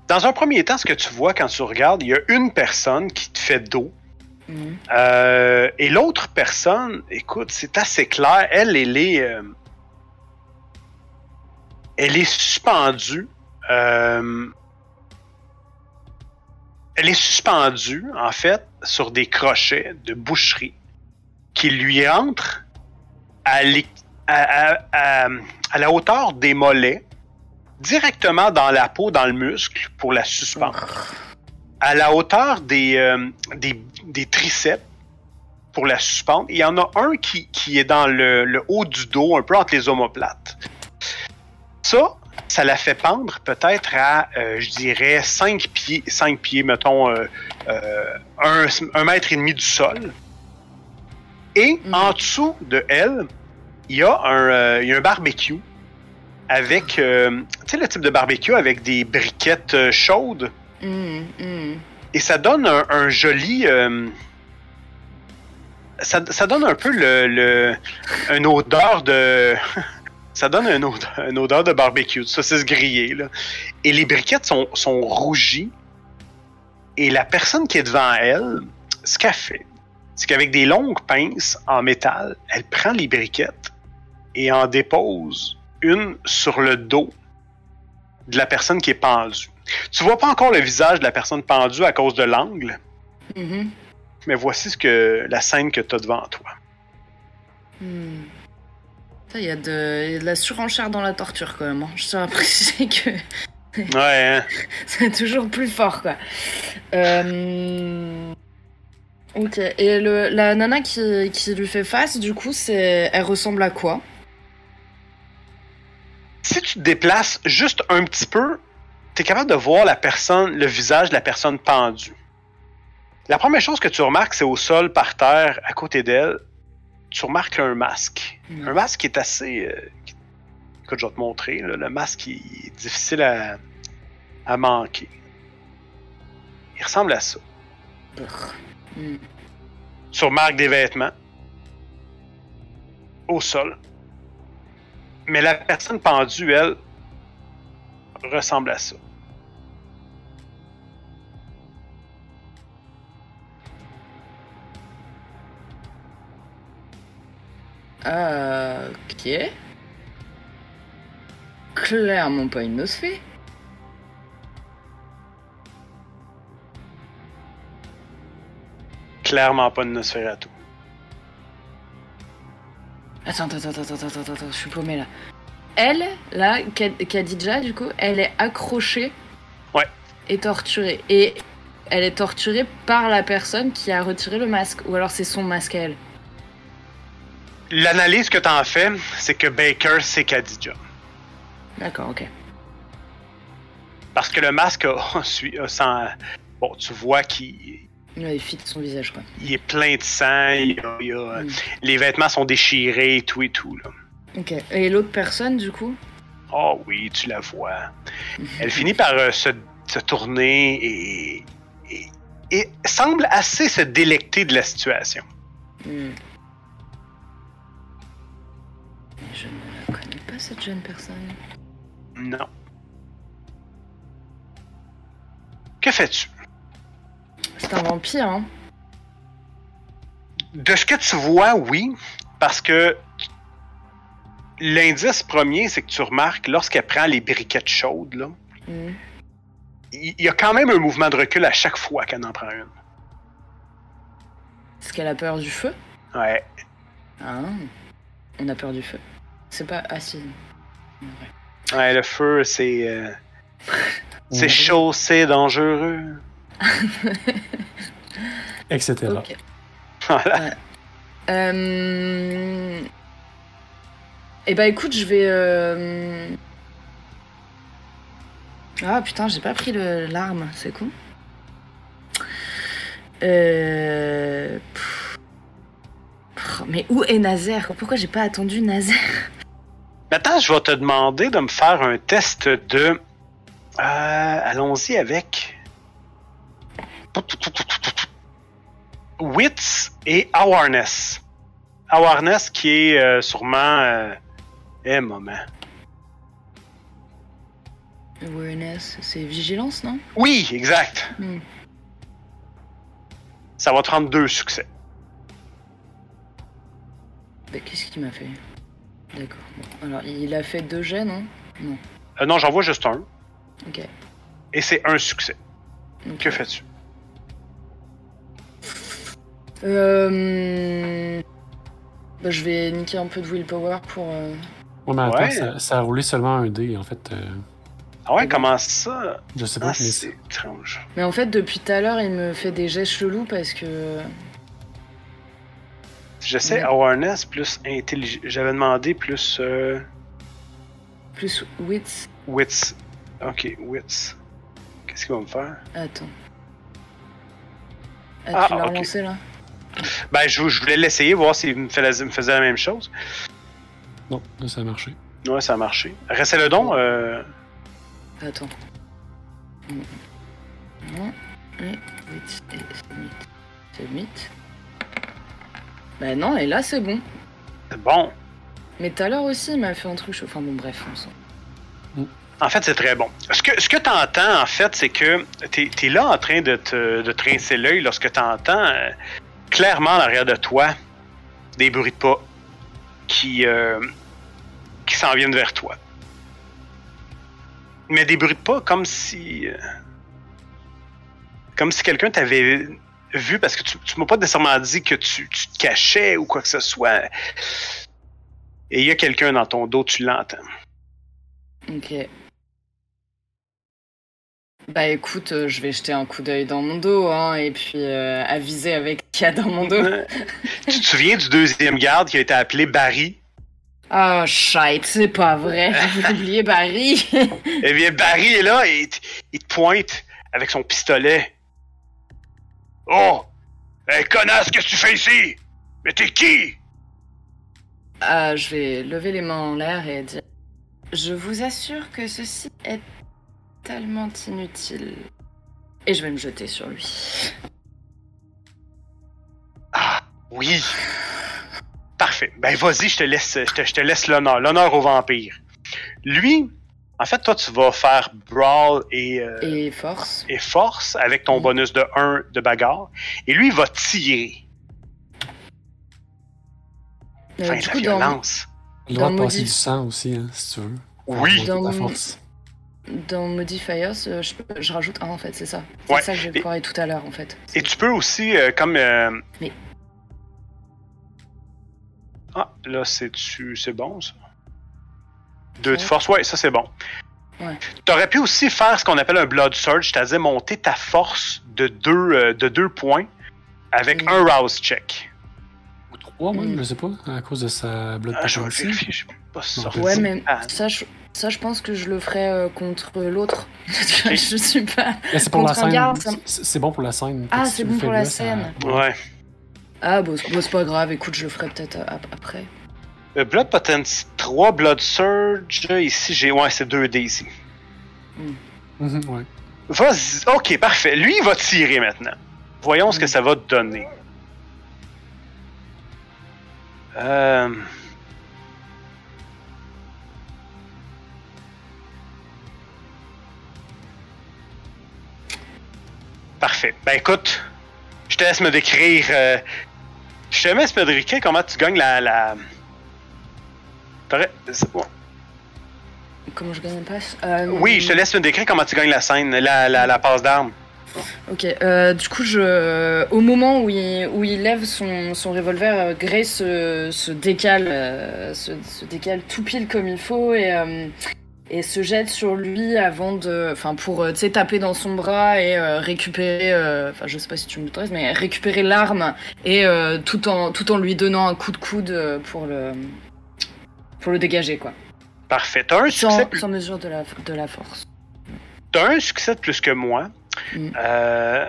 [0.08, 2.50] Dans un premier temps, ce que tu vois quand tu regardes, il y a une
[2.50, 3.92] personne qui te fait dos.
[4.48, 4.78] Mhm.
[4.90, 8.48] Euh, et l'autre personne, écoute, c'est assez clair.
[8.50, 9.20] Elle, elle est.
[9.20, 9.42] euh,
[11.96, 13.28] elle est suspendue.
[13.70, 14.46] euh,
[16.94, 20.74] elle est suspendue, en fait, sur des crochets de boucherie
[21.54, 22.64] qui lui entrent
[23.44, 23.62] à,
[25.78, 27.04] la hauteur des mollets,
[27.80, 30.88] directement dans la peau, dans le muscle, pour la suspendre
[31.80, 34.82] à la hauteur des, euh, des, des triceps
[35.72, 36.46] pour la suspendre.
[36.48, 39.42] Il y en a un qui, qui est dans le, le haut du dos, un
[39.42, 40.58] peu entre les omoplates.
[41.82, 42.14] Ça,
[42.48, 47.26] ça la fait pendre peut-être à, euh, je dirais, 5 pieds, 5 pieds, mettons, euh,
[47.68, 48.04] euh,
[48.42, 50.12] un, un mètre et demi du sol.
[51.54, 51.94] Et Mhm.
[51.94, 53.26] en dessous de elle,
[53.88, 55.58] il y a un, euh, il y a un barbecue
[56.48, 60.50] avec, euh, tu sais, le type de barbecue avec des briquettes euh, chaudes.
[60.82, 61.80] Mhm, mhm.
[62.14, 63.66] Et ça donne un, joli.
[63.66, 64.08] euh,
[66.00, 67.76] ça, donne un peu le,
[68.34, 69.54] une odeur de.
[70.34, 73.14] ça donne une odeur, une odeur de barbecue, de saucisse grillée.
[73.14, 73.26] Là.
[73.84, 75.70] Et les briquettes sont, sont rougies.
[76.96, 78.60] Et la personne qui est devant elle,
[79.04, 79.66] ce qu'elle fait,
[80.16, 83.72] c'est qu'avec des longues pinces en métal, elle prend les briquettes
[84.34, 87.10] et en dépose une sur le dos
[88.26, 89.48] de la personne qui est pendue.
[89.90, 92.78] Tu vois pas encore le visage de la personne pendue à cause de l'angle,
[93.36, 93.70] Mhm.
[94.26, 96.50] mais voici ce que la scène que tu as devant toi.
[97.80, 98.22] Hmm.
[99.34, 101.82] Il y, a de il y a de la surenchère dans la torture quand même.
[101.82, 101.90] hein.
[101.96, 103.10] Je tiens à préciser que
[103.94, 104.44] Ouais, hein?
[104.86, 106.16] c'est toujours plus fort quoi.
[106.94, 108.32] Euh,
[109.36, 113.62] Ok, et le, la nana qui, qui lui fait face, du coup, c'est, elle ressemble
[113.62, 114.00] à quoi?
[116.42, 118.58] Si tu te déplaces juste un petit peu,
[119.18, 122.14] tu es capable de voir la personne, le visage de la personne pendue.
[123.28, 126.38] La première chose que tu remarques, c'est au sol, par terre, à côté d'elle,
[127.10, 128.38] tu remarques un masque.
[128.48, 128.68] Hmm.
[128.68, 129.66] Un masque qui est assez.
[129.66, 130.14] euh, qui-
[130.84, 131.58] Écoute, je vais te montrer.
[131.62, 131.76] là.
[131.76, 133.58] le masque il est difficile à,
[134.46, 135.08] à manquer.
[136.78, 137.40] Il ressemble à ça.
[138.96, 139.16] Hmm.
[140.12, 141.10] Tu remarques des vêtements
[143.26, 143.76] au sol.
[145.26, 146.76] Mais la personne pendue, elle,
[148.32, 148.94] ressemble à ça.
[158.06, 159.50] Euh, ok.
[161.74, 163.20] Clairement pas une nosfée.
[169.28, 170.48] Clairement pas de Nosferatu.
[173.26, 175.04] Attends, attends, attends, attends, attends, attends, attends, je suis paumée là.
[175.76, 179.12] Elle, là, Khadija, du coup, elle est accrochée.
[179.74, 179.84] Ouais.
[180.30, 181.04] Et torturée.
[181.10, 181.34] Et
[181.90, 184.80] elle est torturée par la personne qui a retiré le masque.
[184.88, 185.96] Ou alors c'est son masque à elle.
[187.70, 190.72] L'analyse que tu en fais, c'est que Baker, c'est Khadija.
[191.78, 192.24] D'accord, ok.
[194.14, 196.08] Parce que le masque a, a- a sans-
[196.60, 197.80] Bon, tu vois qu'il
[198.16, 199.22] il fit son visage, quoi.
[199.40, 201.48] il est plein de sang, il a- il a- Mm.
[201.82, 203.76] les vêtements sont déchirés et tout et tout.
[203.76, 203.90] Là.
[204.36, 204.54] Ok.
[204.72, 205.94] Et l'autre personne, du coup?
[206.52, 207.92] Oh oui, tu la vois.
[208.60, 209.50] Elle finit par euh, se,
[209.86, 211.44] se tourner et,
[211.90, 212.06] et,
[212.50, 215.22] et semble assez se délecter de la situation.
[215.86, 216.10] Hmm.
[219.20, 219.52] Mais Je ne
[219.86, 221.14] la connais pas, cette jeune personne.
[222.16, 222.46] Non.
[225.80, 226.28] Que fais-tu?
[227.58, 228.44] C'est un vampire, hein
[230.54, 231.94] De ce que tu vois, oui,
[232.38, 232.96] parce que
[234.60, 238.28] l'indice premier, c'est que tu remarques, lorsqu'elle prend les briquettes chaudes, là,
[238.68, 238.94] il
[239.92, 242.50] il y a quand même un mouvement de recul à chaque fois qu'elle en prend
[242.50, 242.66] une.
[244.82, 245.74] Est-ce qu'elle a peur du feu?
[246.14, 246.44] Ouais.
[247.24, 247.42] Ah.
[248.40, 248.98] On a peur du feu.
[249.50, 249.82] C'est pas.
[249.88, 250.18] Ah si.
[251.02, 251.76] Ouais.
[251.76, 252.88] Ouais, le feu, c'est.
[252.88, 253.10] euh,
[254.30, 256.20] c'est chaud, c'est dangereux.
[258.70, 258.94] Etc.
[260.06, 260.54] Voilà.
[261.30, 262.80] Euh...
[264.46, 265.26] Eh bah écoute, je vais.
[265.26, 266.28] euh,
[268.84, 270.88] Ah putain, j'ai pas pris le- l'arme, c'est con.
[273.22, 274.58] Euh...
[274.74, 275.07] pff.
[276.68, 277.72] Mais où est Nazaire?
[277.76, 279.30] Pourquoi j'ai pas attendu Nazaire?
[280.10, 283.00] Maintenant, je vais te demander de me faire un test de.
[283.78, 285.56] Euh, Allons-y avec.
[289.20, 291.20] Wits et Awareness.
[291.88, 293.56] Awareness qui est euh, sûrement.
[293.56, 294.14] Euh...
[294.84, 295.32] Eh, moment.
[298.22, 299.98] Awareness, c'est vigilance, non?
[300.16, 301.12] Oui, exact.
[301.18, 301.38] Hmm.
[303.56, 304.66] Ça va te prendre deux succès.
[307.52, 308.26] Bah, Qu'est-ce qu'il m'a fait
[309.16, 309.38] D'accord.
[309.56, 309.86] Bon.
[309.86, 311.22] Alors, il a fait deux jets, non?
[312.20, 313.02] Euh, non, j'en vois juste un.
[313.66, 313.80] Ok.
[314.52, 315.36] Et c'est un succès.
[316.18, 316.62] Que fais-tu?
[319.64, 321.20] Euh...
[322.22, 324.06] Bah, je vais niquer un peu de willpower pour.
[324.10, 324.34] euh,
[324.86, 325.30] Ouais, mais attends, Ouais.
[325.30, 327.10] ça, ça a roulé seulement un dé, en fait.
[327.12, 327.22] euh,
[328.06, 329.20] Ah ouais, comment ça?
[329.36, 330.86] je sais pas, Ah, mais c'est étrange.
[330.96, 333.98] Mais en fait, depuis tout à l'heure, il me fait des gestes chelous parce que.
[336.20, 336.62] Je sais, Ouais.
[336.62, 338.20] awareness plus intelligence.
[338.24, 339.80] J'avais demandé plus euh,
[341.14, 342.08] Plus wits.
[342.26, 342.74] wits.
[343.24, 344.14] Ok, wits.
[344.86, 345.56] Qu'est-ce qu'il va me faire?
[345.74, 346.08] Attends.
[348.26, 348.68] Ah, Ah, tu l'as ok.
[348.70, 349.16] relancé là?
[350.12, 352.90] Ben, je, je voulais l'essayer, voir s'il me, fait la- me faisait la même chose.
[354.10, 354.94] non, là, ça a marché.
[355.28, 355.94] Ouais, ça a marché.
[356.08, 356.74] Restez le don.
[356.74, 357.22] Euh...
[358.22, 358.48] Attends.
[359.70, 361.12] Non.
[361.60, 363.10] Et wits et submit.
[363.76, 364.08] Submit.
[366.00, 367.00] Bah non, et là c'est bon.
[367.70, 368.10] c'est Bon.
[368.80, 370.26] Mais tout à l'heure aussi, il m'a fait un truc chaud.
[370.26, 371.10] Enfin bon, bref, on s'en.
[372.40, 373.08] En fait, c'est très bon.
[373.32, 376.40] Ce que, ce que tu entends, en fait, c'est que tu es, là en train
[376.40, 378.72] de te de trincer l'œil lorsque tu entends
[379.50, 380.68] clairement en arrière de toi
[381.56, 382.22] des bruits de pas
[383.08, 383.80] qui, euh,
[384.86, 385.74] qui s'en viennent vers toi.
[387.88, 389.48] Mais des bruits de pas comme si.
[389.48, 389.56] euh,
[391.56, 392.68] comme si quelqu'un t'avait
[393.14, 396.24] vu parce que tu, tu m'as pas nécessairement dit que tu, tu te cachais ou
[396.24, 397.04] quoi que ce soit.
[398.70, 400.36] Et il y a quelqu'un dans ton dos, tu l'entends.
[401.68, 402.08] Ok.
[404.68, 407.72] Bah écoute, euh, je vais jeter un coup d'œil dans mon dos, hein, et puis
[407.76, 409.82] euh, aviser avec ce qu'il y a dans mon dos.
[410.68, 413.16] tu te souviens du deuxième garde qui a été appelé Barry?
[413.88, 415.72] Ah, shite, c'est pas vrai.
[415.94, 417.08] J'ai oublié Barry.
[417.62, 418.90] Eh bien, Barry est là et
[419.32, 421.32] il te pointe avec son pistolet.
[422.88, 423.24] Oh!
[423.86, 425.36] Hey, connasse, qu'est-ce que tu fais ici?
[425.84, 426.54] Mais t'es qui?
[428.00, 430.22] Ah, je vais lever les mains en l'air et dire
[430.92, 432.80] Je vous assure que ceci est
[433.62, 434.94] tellement inutile.
[435.86, 437.32] Et je vais me jeter sur lui.
[439.72, 440.62] Ah, oui.
[441.98, 442.32] Parfait.
[442.38, 444.40] Ben, vas-y, je te laisse, je te, je te laisse l'honneur.
[444.40, 445.38] L'honneur au vampire.
[446.04, 446.50] Lui,
[447.00, 450.24] en fait, toi, tu vas faire Brawl et, euh, Et force.
[450.28, 451.42] et Force avec ton Mhm.
[451.42, 452.90] bonus de 1 de bagarre.
[453.26, 454.44] Et lui, il va tirer.
[457.40, 458.48] Euh, Fin de la coup, dans, violence.
[458.88, 460.74] Le droit Dans de passer du sang aussi, hein, si tu veux.
[461.06, 461.44] Oui.
[461.46, 462.18] Dans ta force.
[463.06, 465.62] dans Modifiers, euh, je, peux- je rajoute un en fait, c'est ça.
[465.86, 466.00] C'est Ouais.
[466.02, 467.36] ça que j'ai Et- parlé tout à l'heure en fait.
[467.54, 468.76] Et tu peux aussi, euh, comme.
[468.76, 469.10] euh,
[469.42, 469.52] Mais-
[472.34, 473.56] Ah, là, c'est-tu.
[473.56, 474.14] C'est bon, ça?
[475.62, 476.64] Deux de force, ouais, ça c'est bon.
[477.40, 477.56] Ouais.
[477.84, 481.42] Tu aurais pu aussi faire ce qu'on appelle un Blood Surge, c'est-à-dire monter ta force
[481.54, 483.04] de deux, euh, de deux points
[483.72, 484.08] avec Mhm.
[484.08, 485.10] un Rouse check.
[485.92, 486.56] Ou 3, moi, Mm.
[486.58, 489.14] je sais pas, à cause de sa blood Ah, je vérifier, je suis pas.
[489.58, 490.40] Non, Ouais, mais Ah.
[490.48, 493.46] ça je, ça, je pense que je le ferai euh, contre l'autre.
[493.68, 494.96] je suis pas.
[495.16, 495.94] C'est pour la scène.
[496.24, 497.28] c'est- bon pour la scène.
[497.30, 498.52] Ah, c'est bon pour la là, ça- scène.
[498.64, 498.94] Ouais.
[499.80, 502.44] Ah, bon, c'est bon, c'est pas grave, écoute, je le ferai peut-être euh, ap- après.
[503.18, 506.30] Euh, Blood Potency 3, Blood Surge, ici j'ai.
[506.30, 507.26] Ouais, c'est 2D ici.
[508.80, 509.24] Mhm, ouais.
[509.68, 510.22] Vas-y.
[510.34, 510.96] Ok, parfait.
[510.96, 512.14] Lui, il va tirer maintenant.
[512.62, 513.86] Voyons ce que ça va te donner.
[516.96, 517.54] Euh...
[526.40, 526.74] Parfait.
[526.84, 527.42] Ben écoute,
[528.08, 529.06] je te laisse me décrire.
[529.10, 529.38] euh,
[530.30, 532.00] Je te laisse me décrire comment tu gagnes la.
[532.00, 532.36] la...
[534.50, 534.82] C'est bon.
[536.34, 538.90] Comment je gagne une passe Euh, Oui, je te laisse me décrire comment tu gagnes
[538.90, 540.52] la scène, la, la, la passe d'armes.
[541.30, 545.74] Ok, euh, du coup, je, au moment où il, où il lève son, son revolver,
[545.78, 550.54] euh, Gray se, se décale, euh, se, se décale tout pile comme il faut et,
[551.50, 556.54] et se jette sur lui avant de, enfin pour, taper dans son bras et récupérer,
[556.90, 559.64] enfin je sais pas si tu mais récupérer l'arme et
[560.04, 562.72] tout en tout en lui donnant un coup de coude pour le
[564.08, 564.72] pour le dégager quoi,
[565.28, 565.62] Parfait.
[565.68, 567.84] T'as un succès sans, plus sans mesure de la de la force.
[568.72, 570.08] T'as un succès de plus que moi.
[570.56, 570.68] Mm.
[570.80, 571.44] Euh,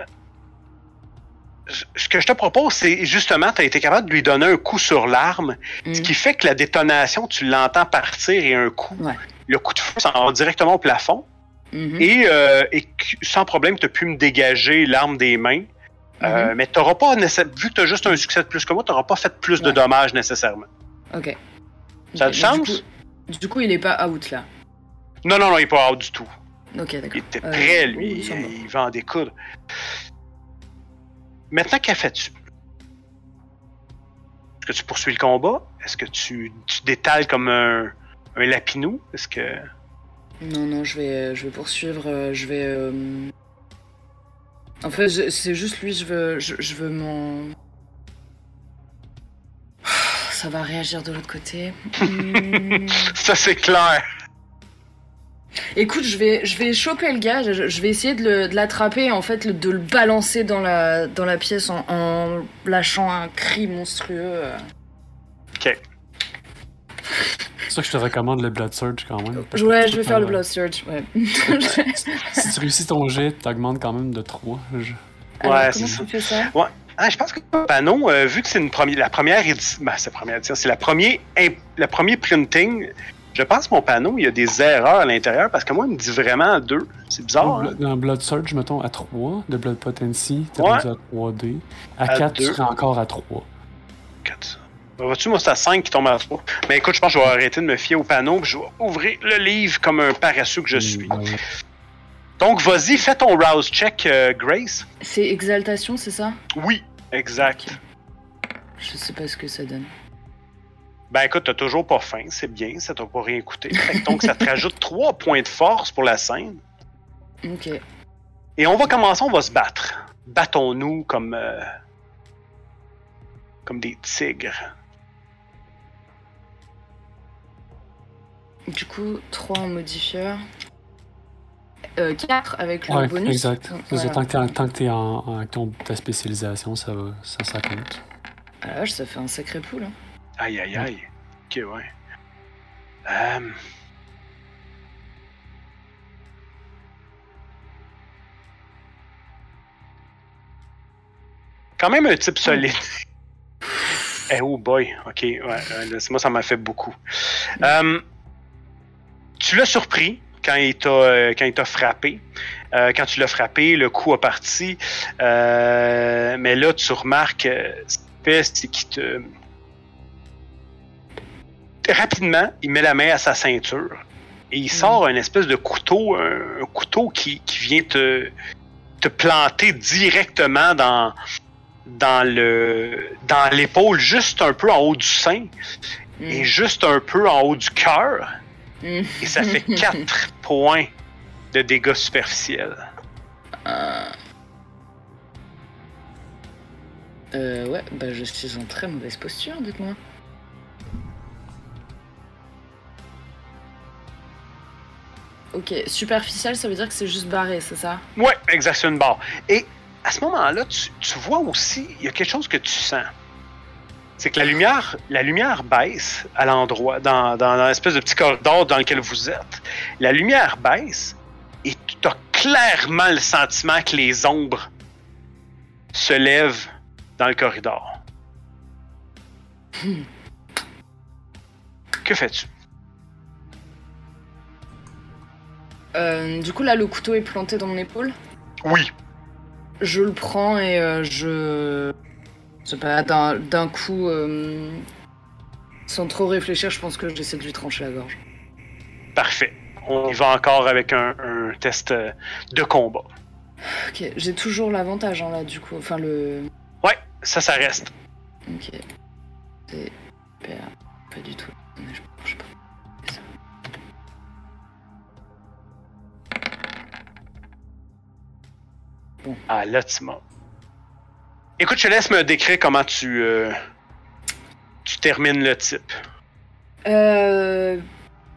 [1.96, 4.58] ce que je te propose, c'est justement, tu as été capable de lui donner un
[4.58, 6.02] coup sur l'arme, ce Mm.
[6.02, 8.94] qui fait que la détonation, tu l'entends partir et un coup.
[9.00, 9.14] Ouais.
[9.46, 11.24] Le coup de feu s'en va directement au plafond.
[11.72, 11.96] Mhm.
[11.98, 12.84] Et, euh, et
[13.22, 15.62] sans problème, tu as pu me dégager l'arme des mains.
[16.22, 16.54] Euh, Mhm.
[16.56, 18.92] mais t'auras pas vu que tu as juste un succès de plus que moi, tu
[18.92, 20.66] n'auras pas fait plus de dommages nécessairement.
[21.14, 21.34] Ok.
[22.14, 22.72] Ça a du coup,
[23.40, 24.44] du coup, il est pas out là.
[25.24, 26.28] Non, non, non, il n'est pas out du tout.
[26.78, 27.10] Ok, d'accord.
[27.14, 28.22] Il était Euh, prêt, lui.
[28.22, 28.34] va.
[28.36, 29.32] il va en découdre.
[31.50, 32.30] Maintenant, qu'as fais-tu?
[32.30, 35.62] Est-ce que tu poursuis le combat?
[35.84, 37.90] Est-ce que tu, tu détales comme un,
[38.36, 39.00] un lapinou?
[39.12, 39.40] Est-ce que.
[40.42, 42.04] Non, non, je vais, je vais poursuivre.
[42.06, 42.64] euh, Je vais.
[42.64, 43.28] euh,
[44.84, 47.42] En fait, c'est juste lui, je veux, je, je veux m'en.
[50.40, 51.72] Ça va réagir de l'autre côté.
[52.00, 52.86] Hmm.
[53.14, 54.02] Ça, c'est clair.
[55.76, 57.42] Écoute, je vais, je vais choper le gars.
[57.42, 60.60] Je, je vais essayer de le- de l'attraper, en fait, le- de le balancer dans
[60.60, 64.42] la, dans la pièce en, en lâchant un cri monstrueux.
[65.56, 65.76] Ok.
[67.68, 69.44] C'est ça que je te recommande le Blood Surge quand même.
[69.66, 70.84] Ouais, je vais faire le Blood Surge.
[70.88, 71.04] Ouais.
[72.32, 74.58] Si tu réussis ton jet, t'augmentes quand même de 3.
[75.40, 76.44] Alors, Ouais, c'est tu fais ça?
[77.02, 79.92] Ah, je pense que Panon, euh, vu que c'est une première, la première édition, ben,
[79.96, 82.88] c'est la première édition, c'est la première, imp- le premier printing.
[83.32, 85.86] Je pense que mon panneau, il y a des erreurs à l'intérieur parce que moi,
[85.86, 86.86] il me dit vraiment 2.
[87.08, 87.60] C'est bizarre.
[87.62, 87.70] hein?
[87.78, 90.70] Dans Blood Surge, mettons, à 3 de Blood Potency, t'es Ouais.
[90.72, 91.56] rendu à 3D.
[91.96, 92.52] À, À 4, tu deux.
[92.52, 93.46] serais encore à 3.
[94.24, 94.58] Quatre.
[94.98, 96.42] Ben, Vois-tu, moi, c'est à 5 qui tombe à 3.
[96.68, 98.58] Mais écoute, je pense que je vais arrêter de me fier au panneau puis je
[98.58, 101.06] vais ouvrir le livre comme un paresseux que je suis.
[101.08, 101.24] Mm, ouais.
[102.40, 104.86] Donc, vas-y, fais ton rouse check, euh, Grace.
[105.02, 106.32] C'est exaltation, c'est ça?
[106.56, 107.78] Oui, exact.
[108.78, 109.84] Je sais pas ce que ça donne.
[111.10, 113.70] Ben écoute, t'as toujours pas faim, c'est bien, ça t'a pas rien coûté.
[114.06, 116.58] Donc, ça te rajoute 3 points de force pour la scène.
[117.44, 117.68] Ok.
[118.56, 120.06] Et on va commencer, on va se battre.
[120.26, 121.34] Battons-nous comme.
[121.34, 121.60] euh,
[123.64, 124.74] comme des tigres.
[128.68, 130.38] Du coup, 3 en modifieur.
[131.98, 133.30] Euh, 4 avec le Ouais, bonus.
[133.30, 133.70] exact.
[133.70, 134.10] Donc, voilà.
[134.10, 137.38] Tant que t'es en- tant que t'es en, en- ton, ta spécialisation, ça va, ça,
[137.44, 138.02] ça compte.
[138.62, 139.84] Ah la vache, ça fait un sacré pool.
[139.84, 139.90] Hein.
[140.38, 140.98] Aïe, aïe, aïe.
[141.46, 141.84] Ok, ouais.
[143.10, 143.40] Euh,
[151.78, 152.72] Quand même un type solide.
[154.32, 155.40] Eh oh boy, ok, ouais,
[155.98, 156.94] c'est- moi ça m'a fait beaucoup.
[157.64, 158.00] Euh,
[159.40, 162.20] tu l'as surpris quand il t'a euh, quand il t'a frappé.
[162.72, 164.78] Euh, quand tu l'as frappé, le coup a parti.
[165.20, 167.48] Euh, mais là, tu remarques
[167.86, 169.22] ce qu'il fait, c'est qu'il te
[171.92, 173.96] rapidement, il met la main à sa ceinture
[174.52, 178.30] et il sort un espèce de couteau, un, un couteau qui, qui vient te,
[179.00, 181.12] te planter directement dans,
[181.86, 185.46] dans le dans l'épaule, juste un peu en haut du sein
[186.20, 188.28] et juste un peu en haut du cœur.
[188.82, 190.86] Et ça fait 4 points
[191.52, 192.76] de dégâts superficiels.
[193.66, 194.10] Euh...
[197.34, 199.94] euh, ouais, bah je suis en très mauvaise posture, dites-moi.
[205.52, 207.98] Ok, superficiel, ça veut dire que c'est juste barré, c'est ça?
[208.16, 209.18] Ouais, exact, c'est une barre.
[209.48, 209.66] Et
[210.04, 213.04] à ce moment-là, tu, tu vois aussi, il y a quelque chose que tu sens.
[214.20, 218.66] C'est que la lumière, la lumière baisse à l'endroit, dans, dans, l'espèce de petit corridor
[218.66, 219.62] dans lequel vous êtes.
[219.98, 221.16] La lumière baisse
[221.64, 224.70] et tu as clairement le sentiment que les ombres
[225.94, 226.68] se lèvent
[227.16, 228.02] dans le corridor.
[232.04, 232.44] Que fais-tu?
[235.96, 238.12] Euh, du coup, là, le couteau est planté dans mon épaule?
[238.66, 238.92] Oui.
[239.80, 241.94] Je le prends et euh, je.
[242.70, 244.08] Je sais pas, d'un coup.
[244.08, 244.70] euh,
[245.88, 248.16] Sans trop réfléchir, je pense que j'essaie de lui trancher la gorge.
[249.16, 249.52] Parfait.
[249.88, 252.12] On y va encore avec un, un test euh,
[252.52, 253.02] de combat.
[253.88, 255.76] Ok, j'ai toujours l'avantage, hein, là, du coup.
[255.78, 256.44] Enfin, le.
[256.84, 257.92] Ouais, ça, ça reste.
[258.48, 258.70] Ok.
[259.66, 259.90] C'est.
[260.40, 260.62] Super.
[261.12, 261.50] Pas du tout.
[262.24, 262.44] Je pas.
[269.48, 270.20] Ah, là, tu m'as.
[271.62, 273.50] Écoute, je te laisse me décrire comment tu, euh,
[274.84, 275.92] tu termines le type.
[276.88, 277.76] Euh.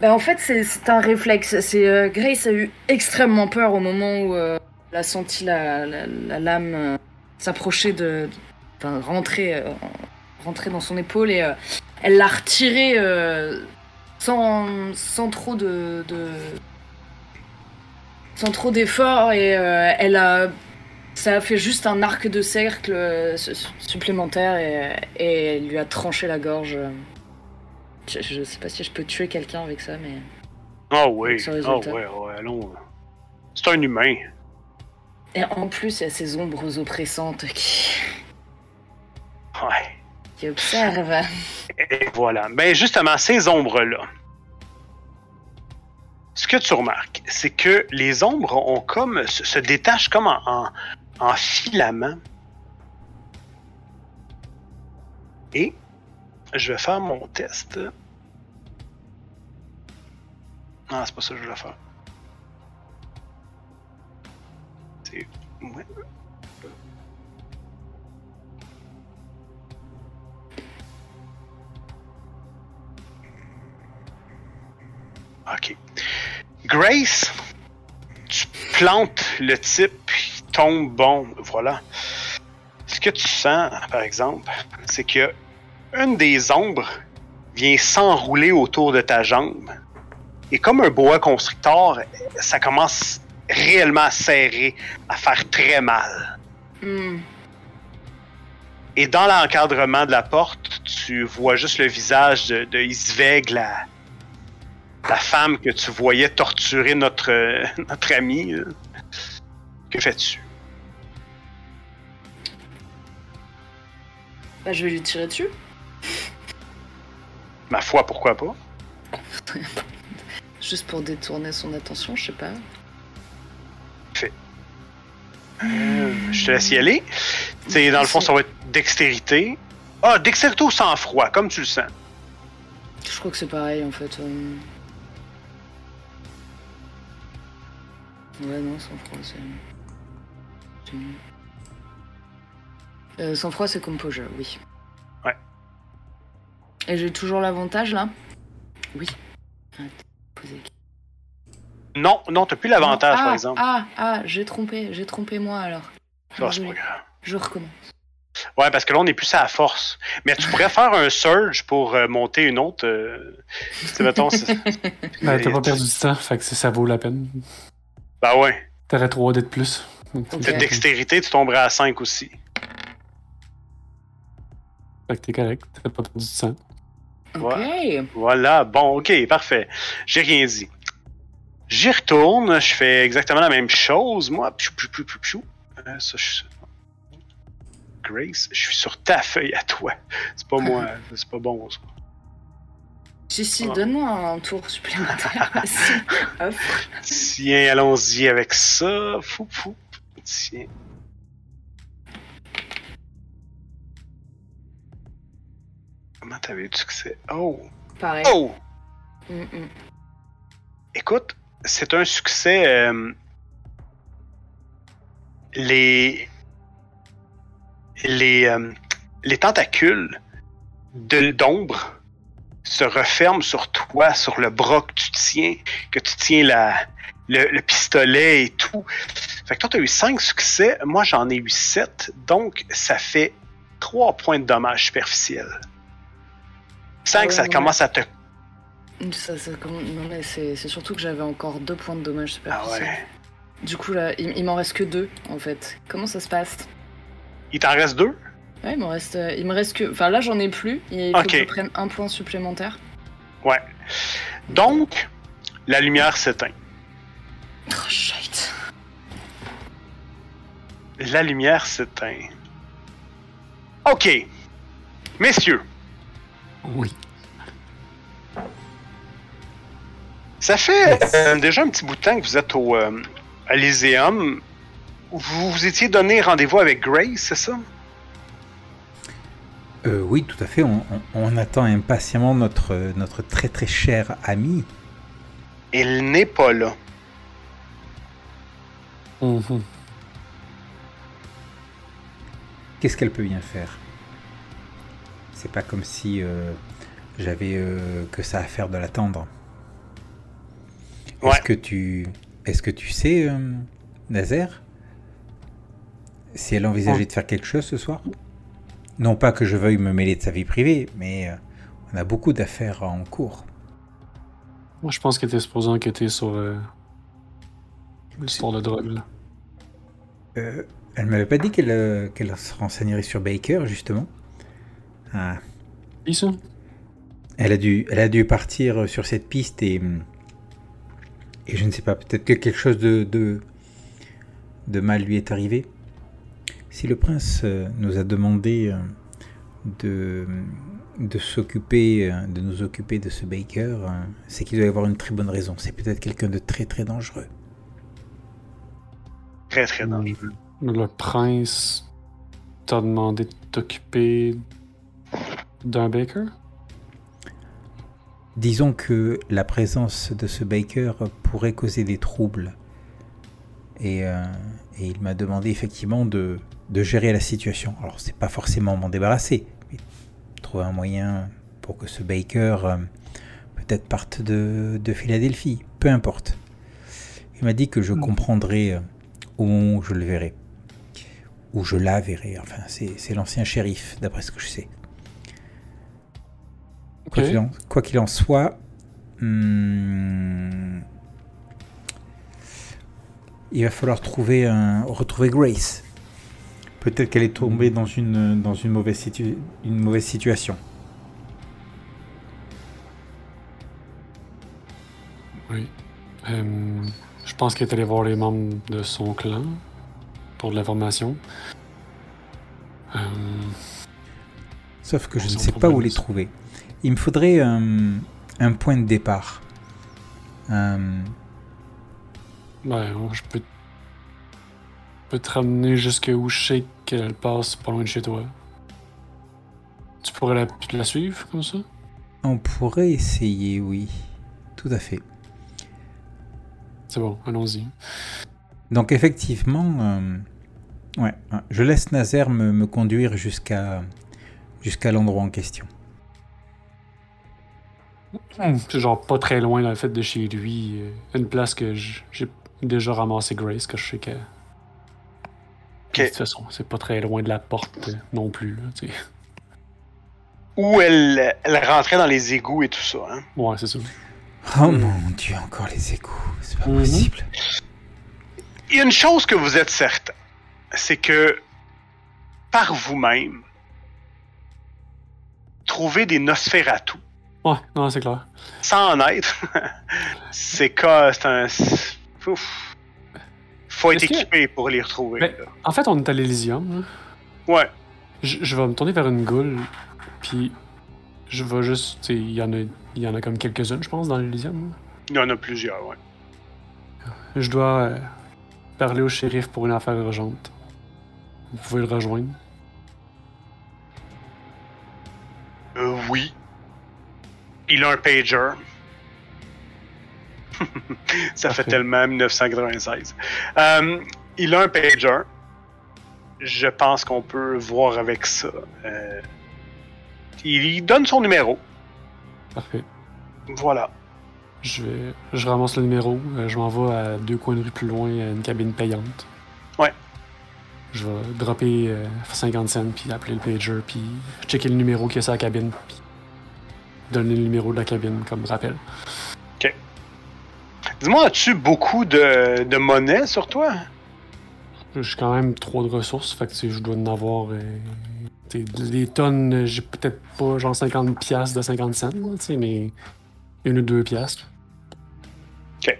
[0.01, 1.55] Bah, en fait, c'est un réflexe.
[1.75, 4.59] Euh, Grace a eu extrêmement peur au moment où euh,
[4.91, 6.97] elle a senti la, la- la lame
[7.37, 8.27] s'approcher de.
[8.77, 9.63] Enfin, rentrer,
[10.43, 11.49] rentrer dans son épaule et
[12.01, 13.61] elle l'a retiré euh,
[14.19, 16.03] sans, sans trop de.
[16.09, 16.27] de-
[18.35, 20.49] sans trop d'efforts et elle a.
[21.15, 25.77] Ça a fait juste un arc de cercle euh, su- supplémentaire et, et elle lui
[25.77, 26.77] a tranché la gorge.
[28.09, 30.17] Je, je sais pas si je peux tuer quelqu'un avec ça, mais.
[30.89, 31.91] Ah oui, ah résultat.
[31.93, 32.73] ouais, ouais, allons.
[33.55, 34.15] C'est un humain.
[35.35, 37.89] Et en plus, il y a ces ombres oppressantes qui,
[39.63, 39.95] Ouais.
[40.37, 41.25] qui observent.
[41.77, 42.47] Et voilà.
[42.53, 44.01] Ben justement, ces ombres-là.
[46.35, 50.39] Ce que tu remarques, c'est que les ombres ont comme se, se détachent comme en,
[50.45, 50.69] en,
[51.19, 52.19] en filaments.
[55.53, 55.73] Et
[56.55, 57.77] je vais faire mon test.
[60.91, 61.77] Non, c'est pas ça que je voulais faire.
[75.51, 75.75] Ok.
[76.65, 77.31] Grace,
[78.29, 80.11] tu plantes le type,
[80.53, 81.81] tombe, bon, voilà.
[82.87, 84.49] Ce que tu sens, par exemple,
[84.85, 85.33] c'est que
[85.93, 86.89] une des ombres
[87.55, 89.69] vient s'enrouler autour de ta jambe.
[90.51, 91.99] Et comme un boa constrictor,
[92.39, 94.75] ça commence réellement à serrer,
[95.09, 96.39] à faire très mal.
[96.81, 97.19] Hmm.
[98.95, 103.85] Et dans l'encadrement de la porte, tu vois juste le visage de, de Isveg, la,
[105.09, 108.51] la femme que tu voyais torturer notre, euh, notre ami.
[108.51, 108.63] là.
[109.89, 110.42] Que fais-tu?
[114.65, 115.49] Bah, je vais lui tirer dessus.
[117.69, 118.55] Ma foi, pourquoi pas?
[120.61, 122.51] Juste pour détourner son attention, je sais pas.
[125.63, 127.03] Euh, je te laisse y aller.
[127.67, 129.57] C'est dans le fond, ça va être dextérité.
[130.01, 131.85] Ah, dextérité ou sang-froid, comme tu le sens.
[133.09, 134.19] Je crois que c'est pareil en fait.
[134.19, 134.55] euh.
[138.41, 139.35] Ouais, non, sans froid, c'est.
[143.19, 144.57] Euh, sans froid, c'est composure, oui.
[145.25, 145.35] Ouais.
[146.87, 148.09] Et j'ai toujours l'avantage là?
[148.95, 149.07] Oui.
[151.95, 153.61] Non, non, t'as plus l'avantage, ah, par exemple.
[153.63, 155.81] Ah, ah, j'ai trompé, j'ai trompé moi alors.
[155.81, 155.87] Ça,
[156.37, 156.73] c'est pas Désolé.
[156.73, 157.01] grave.
[157.21, 157.69] Je recommence.
[158.57, 159.99] Ouais, parce que là, on est plus à la force.
[160.25, 162.85] Mais tu pourrais faire un surge pour euh, monter une autre.
[162.87, 163.37] euh,
[163.99, 164.31] mettons.
[164.31, 164.55] c'est-
[165.21, 167.27] Ben, t'as pas perdu du temps, fait que ça vaut la peine.
[168.23, 168.69] Ben ouais.
[168.87, 169.85] T'aurais 3 dés de plus.
[170.15, 170.25] Ok.
[170.41, 172.31] Cette dextérité, tu tomberais à 5 aussi.
[175.07, 176.55] Fait que t'es correct, t'as pas perdu du temps.
[177.35, 178.09] Ok.
[178.15, 179.67] Voilà, bon, ok, parfait.
[180.05, 180.69] J'ai rien dit.
[181.67, 184.55] J'y retourne, je fais exactement la même chose, moi.
[184.55, 185.43] Pchou, pchou, pchou, pchou, pchou.
[185.87, 186.43] Euh, ça, je...
[188.03, 189.93] Grace, je suis sur ta feuille à toi.
[190.35, 191.79] C'est pas moi, c'est pas bon, ça.
[193.29, 193.73] Si, si, Ah.
[193.73, 195.51] donne-moi un tour supplémentaire.
[197.01, 199.17] Tiens, allons-y avec ça.
[199.21, 199.75] Fou, fou.
[200.23, 200.67] Tiens.
[206.41, 207.17] T'avais eu succès?
[207.31, 207.59] Oh!
[207.99, 208.25] Pareil.
[208.33, 208.51] Oh!
[210.95, 212.65] Écoute, c'est un succès.
[212.67, 213.13] Euh,
[215.53, 216.29] les.
[218.05, 218.73] Les, euh,
[219.23, 220.19] les tentacules
[220.93, 221.95] d'ombre
[222.63, 225.55] se referment sur toi, sur le bras que tu tiens,
[225.91, 226.73] que tu tiens
[227.27, 228.85] le, pistolet et tout.
[229.45, 233.33] Fait que toi, tu eu 5 succès, moi j'en ai eu 7, donc ça fait
[233.79, 235.59] 3 points de dommages superficiels.
[237.03, 238.01] 5, ça commence à te.
[239.11, 239.33] Ça,
[239.65, 242.87] non, mais c'est surtout que j'avais encore deux points de dommage superficiels.
[242.87, 243.07] Ah ouais.
[243.63, 245.79] Du coup, là, il, il m'en reste que deux, en fait.
[245.87, 246.67] Comment ça se passe?
[247.51, 248.17] Il t'en reste deux?
[248.63, 249.91] Ouais, il me reste, euh, il me reste que.
[249.91, 250.81] Enfin, là, j'en ai plus.
[250.91, 251.27] Il faut okay.
[251.27, 252.79] que je prenne un point supplémentaire.
[253.43, 253.59] Ouais.
[254.49, 255.09] Donc,
[255.67, 256.51] la lumière s'éteint.
[257.69, 258.53] Oh, shit.
[260.99, 262.29] La lumière s'éteint.
[263.91, 264.27] OK.
[265.19, 265.61] Messieurs,
[266.65, 266.93] oui.
[270.39, 273.01] ça fait euh, déjà un petit bout de temps que vous êtes au euh.
[275.11, 277.57] Vous vous étiez donné rendez-vous avec Grace, c'est ça?
[279.85, 280.63] Euh, oui, tout à fait.
[280.63, 284.63] On, on- on attend impatiemment notre, notre très très cher ami.
[285.71, 286.73] Elle n'est pas là.
[289.21, 289.61] Mhm.
[292.79, 293.77] Qu'est-ce qu'elle peut bien faire?
[295.43, 296.53] C'est pas comme si euh,
[297.19, 299.27] j'avais euh, que ça à faire de l'attendre.
[301.21, 301.31] Ouais.
[301.31, 302.07] Est-ce que tu
[302.45, 303.51] est-ce que tu sais, euh,
[304.09, 304.63] Nazaire,
[306.33, 308.01] si elle envisageait de faire quelque chose ce soir?
[308.99, 311.35] Non pas que je veuille me mêler de sa vie privée, mais euh,
[311.93, 313.45] on a beaucoup d'affaires en cours.
[314.81, 316.55] Moi, je pense qu'elle était supposée enquêter sur euh,
[318.17, 318.85] l'histoire de drogue.
[318.85, 319.05] Là.
[320.37, 320.63] Euh,
[320.95, 324.07] elle m'avait pas dit qu'elle euh, qu'elle se renseignerait sur Baker justement?
[325.13, 325.39] Ah,
[326.05, 326.31] Qui ça?
[327.37, 329.81] Elle a dû, elle a dû partir sur cette piste et,
[331.47, 333.41] et je ne sais pas, peut-être que quelque chose de, de,
[334.67, 335.65] de mal lui est arrivé.
[336.69, 338.77] Si le prince euh, nous a demandé euh,
[339.79, 340.27] de,
[340.99, 343.87] de s'occuper, euh, de nous occuper de ce Baker, euh,
[344.27, 345.55] c'est qu'il doit y avoir une très bonne raison.
[345.57, 347.27] C'est peut-être quelqu'un de très très dangereux.
[349.49, 350.31] Très, très dangereux.
[350.61, 351.93] Le prince
[352.65, 354.35] t'a demandé de t'occuper
[355.63, 356.25] d'un baker?
[358.35, 362.55] Disons que la présence de ce Baker pourrait causer des troubles.
[363.79, 364.23] Et, euh,
[364.79, 366.39] et il m'a demandé effectivement de,
[366.69, 367.75] de gérer la situation.
[367.81, 369.77] Alors, c'est pas forcément m'en débarrasser, mais
[370.41, 371.29] trouver un moyen
[371.61, 372.77] pour que ce Baker euh,
[373.55, 375.63] peut-être parte de, de Philadelphie.
[375.79, 376.37] Peu importe.
[377.35, 378.79] Il m'a dit que je comprendrai euh,
[379.37, 380.33] au moment où je le verrai.
[381.53, 382.39] Ou je la verrai.
[382.39, 384.67] Enfin, c'est l'ancien shérif, d'après ce que je sais.
[387.69, 388.57] Quoi qu'il en, soit,
[389.21, 390.79] hmm,
[393.51, 395.83] il va falloir trouver un, retrouver Grace.
[396.79, 400.57] Peut-être qu'elle est tombée dans une, dans une, mauvaise, situ- une mauvaise situation.
[405.51, 405.67] Oui.
[406.29, 406.81] Euh,
[407.25, 409.43] je pense qu'elle est allée voir les membres de son clan
[410.37, 411.15] pour de l'information.
[412.95, 412.99] Euh,
[414.81, 416.27] Sauf que je ne sais pas où les trouver.
[416.83, 417.99] Il me faudrait un,
[418.39, 419.41] un point de départ.
[420.49, 421.01] Euh,
[422.65, 427.81] ben, je peux, je peux te ramener jusque où je sais qu'elle passe pas loin
[427.81, 428.23] de chez toi.
[430.03, 431.59] Tu pourrais la, la suivre comme ça?
[432.23, 433.89] on pourrait essayer, oui.
[434.55, 435.01] Tout à fait.
[436.87, 437.67] C'est bon, allons-y.
[438.71, 440.17] Donc effectivement, euh,
[440.97, 443.83] ouais, ouais, je laisse Nazaire me, me conduire jusqu'à
[444.61, 445.65] jusqu'à l'endroit en question.
[448.69, 450.79] C'est genre pas très loin dans le fait de chez lui.
[450.81, 452.27] euh, Une place que j'ai
[452.61, 454.11] déjà ramassé Grace, que je sais que.
[454.11, 458.55] De toute façon, c'est pas très loin de la porte euh, non plus.
[458.55, 458.87] Là.
[460.57, 462.99] Où elle, elle rentrait dans les égouts et tout ça.
[463.09, 463.21] Hein?
[463.37, 463.79] ouais, c'est ça.
[464.59, 464.77] Oh Mm.
[464.79, 466.11] mon dieu, encore les égouts,
[466.41, 466.79] c'est pas Mhm.
[466.79, 467.17] possible.
[468.69, 470.13] Il y a une chose que vous êtes certain,
[470.73, 471.39] c'est que
[472.51, 473.41] par vous-même,
[475.65, 476.97] trouver des Nosferatu
[477.43, 478.25] Ouais, non, c'est clair.
[478.61, 479.35] sans en être,
[480.31, 481.45] c'est quoi, c'est un,
[482.27, 482.75] ouf.
[483.67, 485.19] faut être que- équipé pour les retrouver.
[485.19, 485.33] Ben-.
[485.65, 486.81] En fait, on est à l'Elysium.
[487.47, 487.53] là.
[487.53, 487.69] Ouais.
[488.21, 489.57] Je, je vais me tourner vers une goule,
[490.21, 490.51] puis
[491.27, 492.07] je vais juste.
[492.09, 492.65] Il y, en a-
[492.95, 494.69] y en a comme quelques-unes, je pense, dans l'Elysium.
[494.69, 494.75] là.
[495.09, 495.97] Il y en a plusieurs, ouais.
[497.35, 497.97] Je dois euh,
[498.77, 500.51] parler au shérif pour une affaire urgente.
[501.51, 502.29] Vous pouvez le rejoindre.
[507.73, 508.49] Il a un pager.
[511.35, 513.15] Ça fait tellement 1996.
[513.57, 513.99] Euh,
[514.37, 515.21] il a un pager.
[516.39, 518.49] Je pense qu'on peut voir avec ça.
[518.85, 519.21] Euh,
[520.45, 521.57] il donne son numéro.
[522.53, 522.83] Parfait.
[523.57, 523.89] Voilà.
[524.61, 527.71] Je, vais, je ramasse le numéro, euh, je m'en vais à deux coins de rue
[527.71, 529.25] plus loin, à une cabine payante.
[529.79, 529.93] Ouais.
[530.93, 534.01] Je vais dropper euh, 50 cents, puis appeler le pager, puis
[534.47, 535.71] checker le numéro qu'il y a sur la cabine.
[535.87, 536.02] puis
[537.13, 538.75] donner le numéro de la cabine comme rappel.
[539.55, 539.73] Ok.
[540.99, 543.73] Dis-moi, as-tu beaucoup de, de monnaie sur toi?
[544.95, 547.59] J'ai quand même trop de ressources, fait que je dois en avoir euh,
[548.53, 552.91] des tonnes, j'ai peut-être pas genre 50 piastres de 50 cents, là, mais
[553.65, 554.47] une ou deux piastres.
[555.79, 555.97] Ok.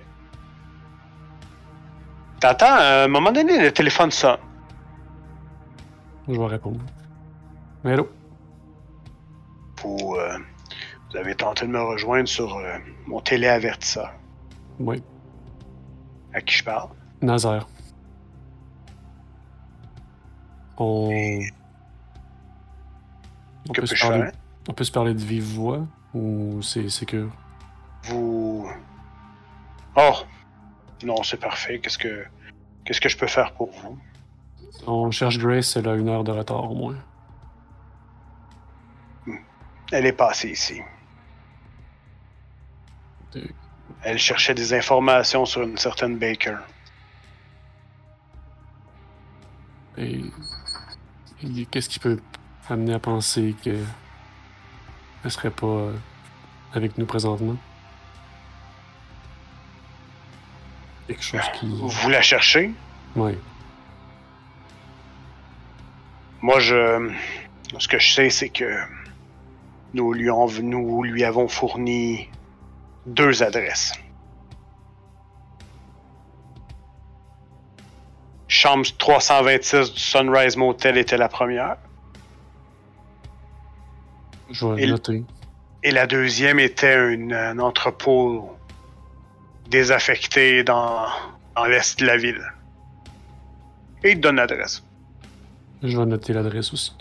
[2.40, 4.38] T'entends, à un moment donné, le téléphone sonne.
[6.28, 6.80] Je vais répondre.
[7.84, 8.10] Hello.
[9.82, 10.38] Vous, euh,
[11.14, 14.12] vous avez tenté de me rejoindre sur euh, mon téléavertisseur.
[14.80, 15.04] Oui.
[16.34, 16.90] À qui je parle?
[17.22, 17.68] Nazaire.
[20.78, 21.10] On.
[23.70, 24.32] On Que peut, se parler...
[24.68, 25.86] on peut se parler de vive voix
[26.16, 27.32] ou c'est sécure?
[28.06, 28.68] Vous.
[29.96, 30.14] Oh!
[31.04, 31.80] Non, c'est parfait.
[31.80, 32.26] Qu'est-ce que.
[32.86, 33.98] Qu'est-ce que je peux faire pour vous?
[34.88, 36.98] On cherche Grace, elle a une heure de retard au moins.
[39.92, 40.82] Elle est passée ici.
[44.04, 46.58] Elle cherchait des informations sur une certaine Baker.
[49.98, 50.22] Et,
[51.44, 52.20] et qu'est-ce qui peut
[52.70, 53.78] amener à penser que
[55.24, 55.94] elle serait pas euh,
[56.74, 57.56] avec nous présentement?
[61.08, 61.68] Quelque chose qui.
[61.82, 62.72] Vous la cherchez?
[63.16, 63.38] Oui.
[66.42, 67.12] Moi, je.
[67.78, 68.80] Ce que je sais, c'est que
[69.94, 72.30] nous lui, en- nous lui avons fourni
[73.06, 73.94] deux adresses.
[78.48, 81.78] Chambre 326 du Sunrise Motel était la première.
[84.52, 85.24] Je vais Et noter.
[85.84, 88.56] Et la deuxième était une- un entrepôt
[89.70, 91.08] désaffecté dans,
[91.56, 92.42] dans l'est de la ville.
[94.04, 94.84] Et il te donne l'adresse.
[95.82, 96.96] Je vais noter l'adresse aussi.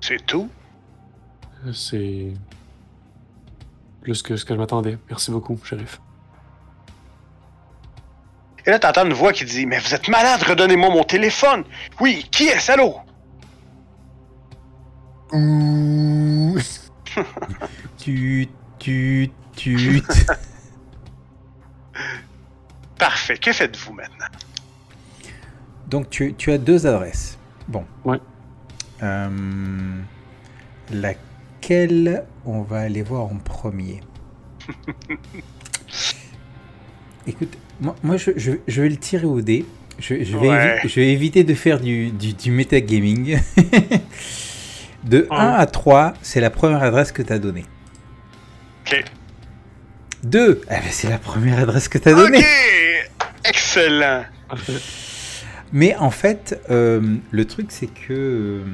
[0.00, 0.48] C'est tout.
[1.72, 2.32] C'est
[4.06, 4.98] plus que ce que je m'attendais.
[5.10, 6.00] Merci beaucoup, shérif.
[8.64, 11.64] Et là, t'entends une voix qui dit Mais vous êtes malade, redonnez-moi mon téléphone.
[11.98, 13.00] Oui, qui est-ce, allô
[17.98, 18.46] Tu,
[18.78, 20.02] tu, tu.
[22.96, 24.26] Parfait, que faites-vous maintenant?
[25.88, 27.38] Donc tu, tu as deux adresses.
[27.66, 27.84] Bon.
[28.04, 28.20] Ouais.
[29.02, 30.00] Euh,
[32.44, 34.00] on va aller voir en premier
[37.26, 39.64] Écoute, moi, moi je, je- je vais le tirer au dé.
[39.98, 40.76] Je, je vais, Ouais.
[40.84, 43.38] évi- je vais éviter de faire du, du, du metagaming.
[45.04, 45.54] de 1 Ouais.
[45.60, 47.64] à 3, c'est la première adresse que tu as donnée.
[48.86, 49.04] Ok.
[50.22, 52.38] 2, eh ben, c'est la première adresse que tu as donnée.
[52.38, 52.44] Ok
[53.48, 54.24] Excellent.
[55.72, 58.64] Mais en fait, euh, le truc, c'est que euh,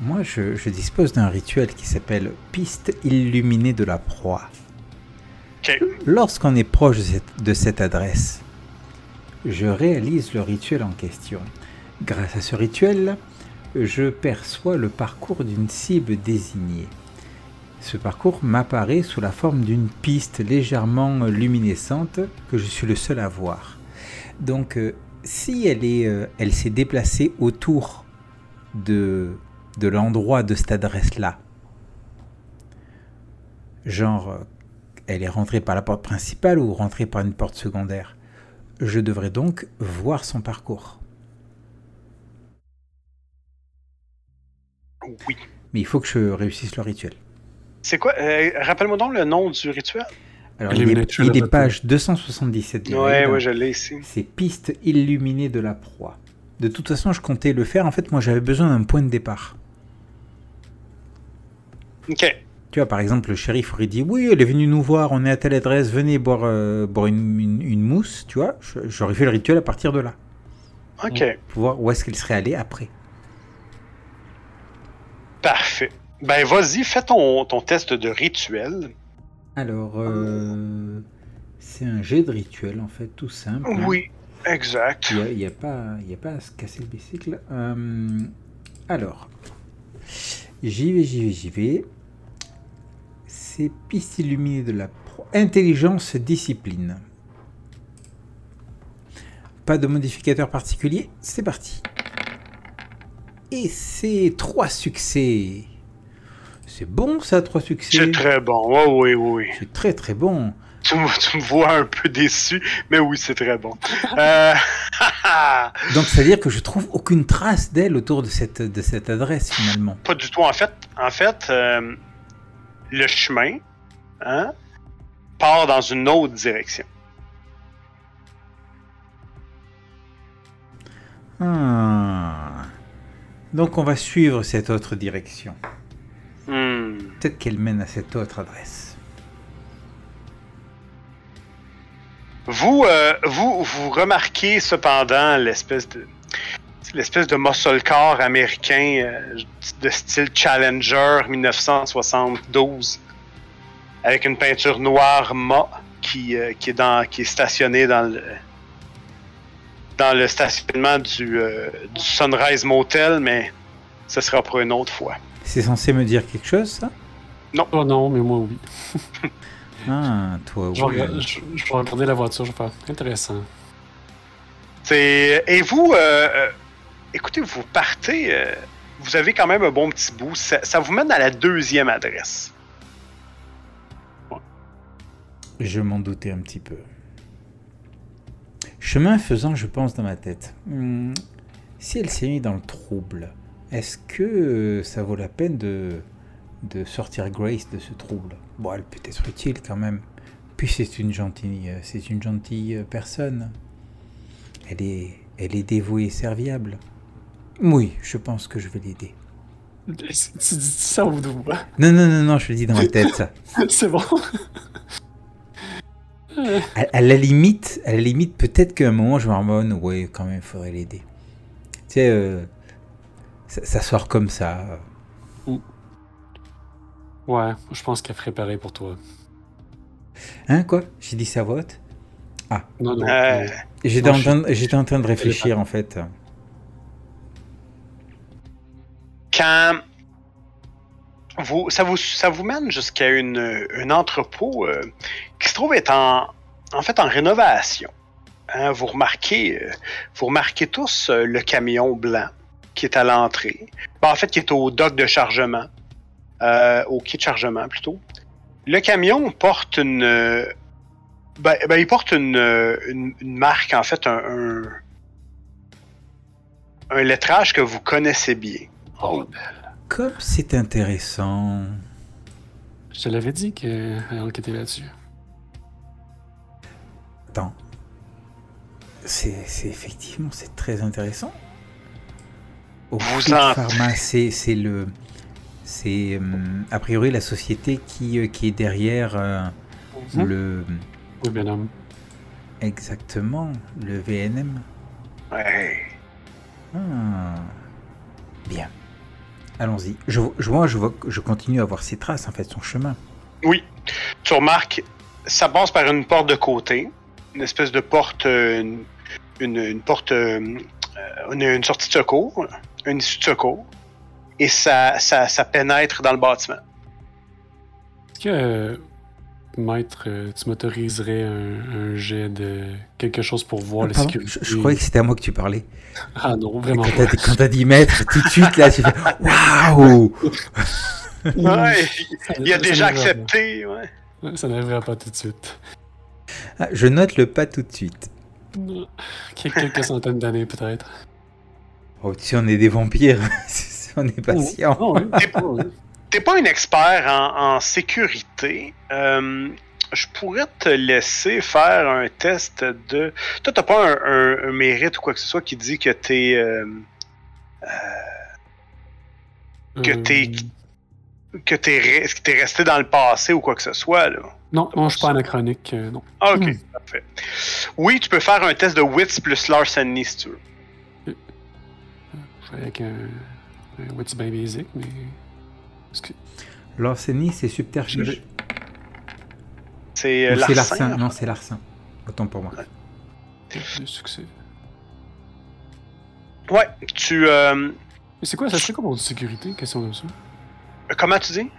[0.00, 4.48] moi, je, je dispose d'un rituel qui s'appelle piste illuminée de la proie.
[6.06, 8.40] Lorsqu'on est proche de cette, de cette adresse,
[9.44, 11.40] je réalise le rituel en question.
[12.04, 13.16] Grâce à ce rituel,
[13.74, 16.86] je perçois le parcours d'une cible désignée.
[17.80, 22.20] Ce parcours m'apparaît sous la forme d'une piste légèrement luminescente
[22.50, 23.78] que je suis le seul à voir.
[24.40, 28.04] Donc, euh, si elle est, euh, elle s'est déplacée autour
[28.74, 29.32] de,
[29.78, 31.38] de l'endroit de cette adresse-là,
[33.86, 34.38] genre, euh,
[35.06, 38.16] elle est rentrée par la porte principale ou rentrée par une porte secondaire,
[38.80, 41.00] je devrais donc voir son parcours.
[45.26, 45.36] Oui.
[45.72, 47.12] Mais il faut que je réussisse le rituel.
[47.82, 50.04] C'est quoi euh, Rappelle-moi donc le nom du rituel.
[50.60, 52.82] Alors, il est, il page 277.
[52.82, 53.94] du Ouais, ouais, je l'ai ici.
[54.02, 56.18] C'est piste illuminée de la proie.
[56.58, 57.86] De toute façon, je comptais le faire.
[57.86, 59.56] En fait, moi, j'avais besoin d'un point de départ.
[62.08, 62.36] Ok.
[62.70, 65.24] Tu vois, par exemple, le shérif aurait dit Oui, elle est venue nous voir, on
[65.24, 68.26] est à telle adresse, venez boire, euh, boire une, une- une mousse.
[68.28, 70.14] Tu vois, j'aurais fait le rituel à partir de là.
[71.04, 71.24] Ok.
[71.48, 72.88] Pour voir où est-ce qu'elle serait allée après.
[75.42, 75.90] Parfait.
[76.22, 78.90] Ben, vas-y, fais ton, ton test de rituel.
[79.56, 81.00] Alors, euh,
[81.60, 83.70] c'est un jet de rituel, en fait, tout simple.
[83.70, 83.84] hein.
[83.86, 84.10] Oui,
[84.44, 85.10] exact.
[85.12, 87.40] Il n'y a, a a pas à se casser le bicycle.
[87.52, 88.18] Euh,
[88.88, 89.28] alors,
[90.62, 91.84] j'y vais, j'y vais, j'y vais.
[93.58, 96.96] C'est piste illuminée de la pro- intelligence discipline.
[99.66, 101.82] Pas de modificateur particulier, c'est parti.
[103.50, 105.64] Et c'est trois succès.
[106.68, 107.98] C'est bon ça, trois succès?
[107.98, 108.68] C'est très bon.
[108.70, 109.56] Ouais, oui, oui, oui.
[109.58, 110.52] C'est très très bon.
[110.82, 113.72] Tu, me- tu me vois un peu déçu, mais oui, c'est très bon.
[114.16, 114.54] Euh,
[115.94, 119.96] Donc, c'est-à-dire que je trouve aucune trace d'elle autour de cette, de cette adresse, finalement.
[120.04, 120.42] Pas du tout.
[120.42, 121.96] En fait, en fait euh,
[122.90, 123.58] le chemin
[124.20, 124.52] hein,
[125.38, 126.84] part dans une autre direction.
[131.40, 132.64] Ah.
[133.52, 135.54] Donc, on va suivre cette autre direction.
[136.46, 136.98] Hmm.
[137.20, 138.96] Peut-être qu'elle mène à cette autre adresse.
[142.46, 146.06] Vous, euh, vous, vous remarquez cependant l'espèce de
[146.94, 149.38] l'espèce de muscle car américain euh,
[149.82, 153.00] de style Challenger 1972
[154.04, 155.68] avec une peinture noire mat
[156.00, 158.22] qui, euh, qui, est dans, qui est stationnée dans le
[159.98, 163.52] dans le stationnement du, euh, du Sunrise Motel, mais
[164.06, 165.16] ce sera pour une autre fois.
[165.42, 166.88] C'est censé me dire quelque chose, ça?
[167.72, 168.56] Oh non, mais moi oui.
[169.90, 170.92] Ah, toi, Je vais, oui.
[171.00, 173.42] regarder, je, je vais regarder la voiture, je vais faire intéressant.
[174.84, 176.48] C'est et vous, euh,
[177.14, 178.54] écoutez, vous partez, euh,
[179.00, 180.34] vous avez quand même un bon petit bout.
[180.34, 182.52] Ça, vous mène à la deuxième adresse.
[185.60, 186.78] Je m'en doutais un petit peu.
[188.78, 190.54] Chemin faisant, je pense dans ma tête.
[190.66, 191.14] Hmm,
[191.78, 193.32] si elle s'est mise dans le trouble,
[193.72, 196.00] est-ce que euh, ça vaut la peine de,
[196.62, 198.36] de sortir Grace de ce trouble?
[198.58, 200.00] Bon, elle peut être utile quand même.
[200.56, 203.50] Puis c'est une gentille, c'est une gentille euh, personne.
[204.70, 206.78] Elle est, elle est dévouée et serviable.
[207.62, 209.14] Oui, je pense que je vais l'aider.
[209.88, 209.94] Tu
[210.54, 211.22] dis ça au bout
[211.78, 213.22] Non, non, non, non, je le dis dans ma tête.
[213.68, 214.02] C'est bon.
[216.76, 220.08] À, à la limite, à la limite, peut-être qu'à un moment, je me ramène, ouais,
[220.12, 221.02] quand même, faudrait l'aider.
[221.72, 222.44] Tu sais, euh,
[223.48, 224.78] ça, ça sort comme ça.
[227.26, 228.96] Ouais, je pense qu'elle ferait pareil pour toi.
[230.48, 230.82] Hein, quoi?
[231.00, 231.80] J'ai dit ça voix haute
[232.80, 233.06] Non, non.
[233.06, 233.50] Euh, non.
[233.84, 235.98] J'étais en, je- train- j'étais en train de réfléchir, en fait.
[239.38, 239.78] Quand
[241.38, 244.82] vous, ça, vous, ça vous mène jusqu'à une, un entrepôt euh,
[245.40, 247.90] qui se trouve être en, fait en rénovation.
[248.52, 249.70] Hein, vous, remarquez, euh,
[250.16, 252.28] vous remarquez tous euh, le camion blanc
[252.74, 253.68] qui est à l'entrée.
[254.02, 255.66] Ben, en fait, qui est au dock de chargement.
[256.40, 257.98] Au quai de chargement, plutôt.
[258.66, 260.46] Le camion porte une...
[261.40, 264.62] Ben, ben, il porte une, une, une marque, en fait, un, un,
[266.90, 268.68] un lettrage que vous connaissez bien.
[269.02, 269.24] Oh,
[269.88, 271.62] Comme c'est intéressant.
[272.92, 274.84] je te l'avais dit qu'elle enquêtait là-dessus.
[277.28, 277.52] Attends.
[279.04, 281.32] C'est c'est- effectivement, c'est très intéressant.
[282.90, 284.88] Au Vous en- Pharma, c'est c'est le...
[285.64, 289.46] C'est hum, a priori la société qui, euh, qui est derrière euh,
[290.14, 290.24] Mhm.
[290.24, 290.64] le...
[291.36, 291.68] Homme.
[292.60, 293.52] Exactement,
[293.84, 294.60] le VNM.
[295.30, 295.82] Ouais.
[296.74, 297.34] Ah.
[298.48, 298.68] Bien.
[299.58, 299.96] Allons-y.
[300.06, 302.60] Je, je vois, je vois, que je continue à voir ses traces, en fait, son
[302.60, 302.94] chemin.
[303.42, 303.64] Oui.
[304.22, 304.82] Tu remarques,
[305.26, 306.90] ça passe par une porte de côté,
[307.34, 308.84] une espèce de porte, euh, une,
[309.40, 310.58] une, une porte, euh,
[311.32, 312.46] une, une sortie de secours,
[312.86, 313.64] une issue de secours,
[314.38, 316.56] et ça, ça, ça pénètre dans le bâtiment.
[318.12, 318.76] Est-ce que, euh,
[319.58, 322.62] maître, euh, tu m'autoriserais un, un jet de
[322.96, 324.38] quelque chose pour voir Ah, la pardon, sécurité?
[324.42, 325.64] je, je croyais que c'était à moi que tu parlais.
[326.14, 326.96] Ah non, vraiment Quand pas.
[327.06, 330.12] t'as dit- quand t'as dit maître, tout de suite, là, tu fais Waouh
[331.36, 331.84] Ouais,
[332.40, 333.66] il a déjà accepté.
[333.66, 334.36] Ouais.
[334.36, 335.58] Ça n'arrivera pas tout de suite.
[336.58, 338.10] Ah, Je note le pas tout de suite.
[339.34, 340.90] Quel- Quelques centaines d'années peut-être.
[342.02, 343.18] Oh, tu sais, on est des vampires.
[343.96, 344.76] on est patient.
[344.80, 345.26] Oh, oui.
[345.42, 345.64] Oh, oui.
[346.10, 348.72] T'es pas un expert en, en sécurité.
[348.90, 349.48] Euh,
[349.92, 353.12] je pourrais te laisser faire un test de.
[353.42, 355.90] Toi, t'as pas un, un- un mérite ou quoi que ce soit qui dit que
[355.90, 356.34] t'es.
[356.34, 356.64] euh,
[359.82, 360.30] Que Euh, t'es-
[361.44, 364.18] que t'es re- que t'es resté dans le passé ou quoi que ce soit, là.
[364.52, 366.02] Non, non, je suis pas anachronique, euh, non.
[366.20, 367.04] Ah, ok, parfait.
[367.76, 370.40] Oui, tu peux faire un test de wits plus larceny si tu veux.
[371.06, 372.94] Je vais avec un,
[373.78, 374.84] un wits bien basic, mais.
[375.98, 376.12] Est-ce que.
[376.78, 378.22] L'arsenie, c'est subterfuge.
[379.94, 380.54] C'est euh, larcin.
[380.54, 381.58] larcin Non, c'est larcin.
[382.08, 382.52] Autant pour moi.
[383.52, 384.22] de succès.
[386.50, 387.26] Ouais, tu.
[387.28, 387.72] euh, Mais
[388.22, 390.04] c'est quoi, ça serait quoi pour du sécurité, question comme ça?
[390.96, 391.50] comment tu dis?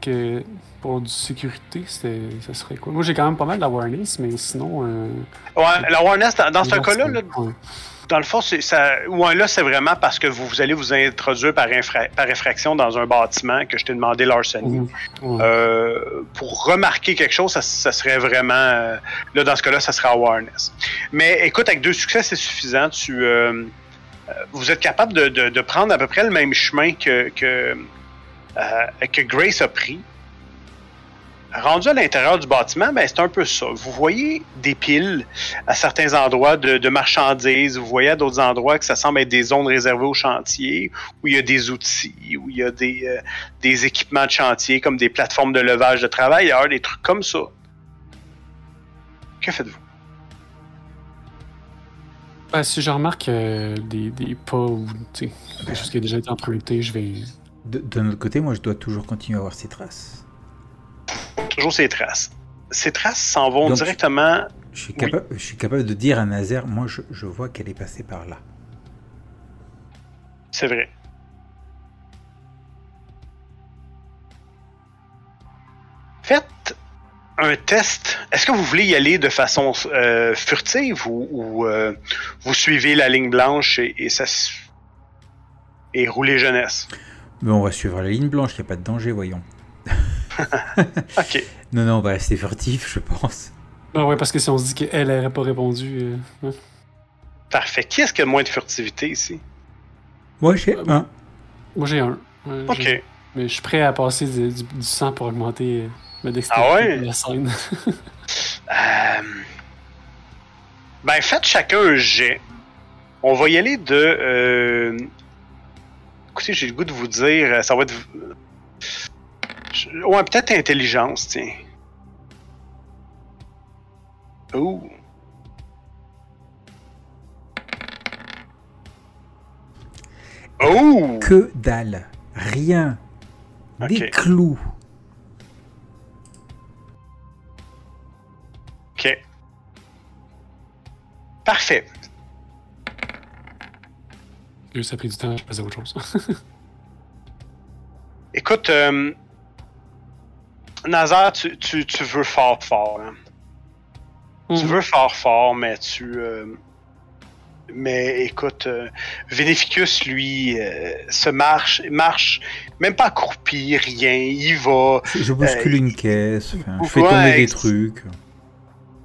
[0.00, 0.42] Que
[0.80, 2.92] pour du sécurité, ça serait quoi?
[2.92, 4.84] Moi j'ai quand même pas mal d'awareness, mais sinon.
[4.84, 5.08] Euh,
[5.56, 7.52] Ouais, l'awareness, dans, dans ce cas-là, là, ouais.
[8.08, 8.96] Dans le fond, c'est ça.
[9.08, 12.76] Ouais, là, c'est vraiment parce que vous, vous allez vous introduire par, infra- par effraction
[12.76, 14.80] dans un bâtiment que je t'ai demandé larcenie.
[14.80, 14.88] Mhm.
[15.22, 15.44] Ouais.
[15.44, 15.98] Euh,
[16.34, 18.54] pour remarquer quelque chose, ça, ça serait vraiment.
[18.54, 18.96] euh,
[19.34, 20.72] là, dans ce cas-là, ça serait awareness.
[21.12, 22.88] Mais écoute, avec deux succès, c'est suffisant.
[22.90, 23.64] Tu, euh,
[24.52, 27.76] vous êtes capable de, de- de prendre à peu près le même chemin que, que,
[29.12, 30.00] que Grace a pris.
[31.56, 33.66] Rendu à l'intérieur du bâtiment, ben, c'est un peu ça.
[33.72, 35.24] Vous voyez des piles
[35.68, 37.78] à certains endroits de, de marchandises.
[37.78, 40.90] Vous voyez à d'autres endroits que ça semble être des zones réservées au chantier,
[41.22, 43.20] où il y a des outils, où il y a des, euh,
[43.62, 47.44] des équipements de chantier, comme des plateformes de levage de travailleurs, des trucs comme ça.
[49.40, 49.78] Que faites-vous?
[52.52, 56.00] Ben, si je remarque euh, des, des pas ou tu sais, quelque chose qui a
[56.00, 57.12] déjà été emprunté, je vais.
[57.64, 60.24] De, de notre côté, moi, je dois toujours continuer à voir ces traces.
[61.56, 62.30] Toujours ces traces.
[62.70, 64.46] Ces traces s'en vont Donc- directement.
[64.72, 64.98] Je suis, Oui.
[65.10, 68.02] capable, je suis capable de dire à Nazaire, moi, je, je vois qu'elle est passée
[68.02, 68.38] par là.
[70.50, 70.88] C'est vrai.
[76.22, 76.76] Faites
[77.38, 78.18] un test.
[78.32, 81.92] Est-ce que vous voulez y aller de façon euh, furtive ou, ou, euh,
[82.42, 84.24] vous suivez la ligne blanche et, et ça
[86.38, 86.88] jeunesse?
[87.42, 89.42] Mais on va suivre la ligne blanche, il n'y a pas de danger, voyons.
[91.18, 91.42] Ok.
[91.72, 93.50] Non, non, on va rester furtif, je pense.
[93.94, 95.98] Ah ouais, parce que si on se dit qu'elle n'aurait pas répondu.
[96.02, 96.16] euh,
[96.48, 96.54] ouais.
[97.50, 97.84] Parfait.
[97.84, 99.40] Qui est-ce qui a le moins de furtivité ici?
[100.40, 101.06] Moi, j'ai Euh, un.
[101.76, 102.18] Moi j'ai un.
[102.68, 103.02] Ok.
[103.36, 105.88] Mais je suis prêt à passer du, du- du sang pour augmenter euh,
[106.24, 106.98] ma dextérité Ah ouais?
[106.98, 107.50] de la scène.
[108.72, 109.22] Euh,
[111.04, 112.40] Ben, faites chacun un jet.
[113.22, 113.94] On va y aller de.
[113.94, 114.98] euh,
[116.30, 117.94] Écoutez, j'ai le goût de vous dire, ça va être.
[119.92, 121.52] Ouais, peut-être intelligence, tiens.
[124.54, 124.80] Ouh.
[130.62, 131.18] Oh!
[131.20, 132.06] Que dalle.
[132.34, 132.98] Rien.
[133.88, 134.10] Des Ok.
[134.10, 134.58] clous.
[138.92, 139.18] Ok.
[141.44, 141.86] Parfait.
[144.82, 146.26] Ça a pris du temps, je faisais autre chose.
[148.34, 149.12] Écoute, euh,
[150.86, 153.00] Nazar, tu, tu, tu veux fort fort.
[153.02, 153.14] hein.
[154.56, 154.70] Tu Mhm.
[154.72, 156.04] veux fort fort, mais tu.
[156.18, 156.46] euh,
[157.72, 158.88] mais écoute, euh,
[159.30, 162.40] Veneficus, lui, euh, se marche, marche,
[162.78, 165.00] même pas accroupi, rien, il va.
[165.14, 166.54] Je, je bouscule Euh, une caisse.
[166.60, 168.04] enfin, je fais ouais, tomber des trucs.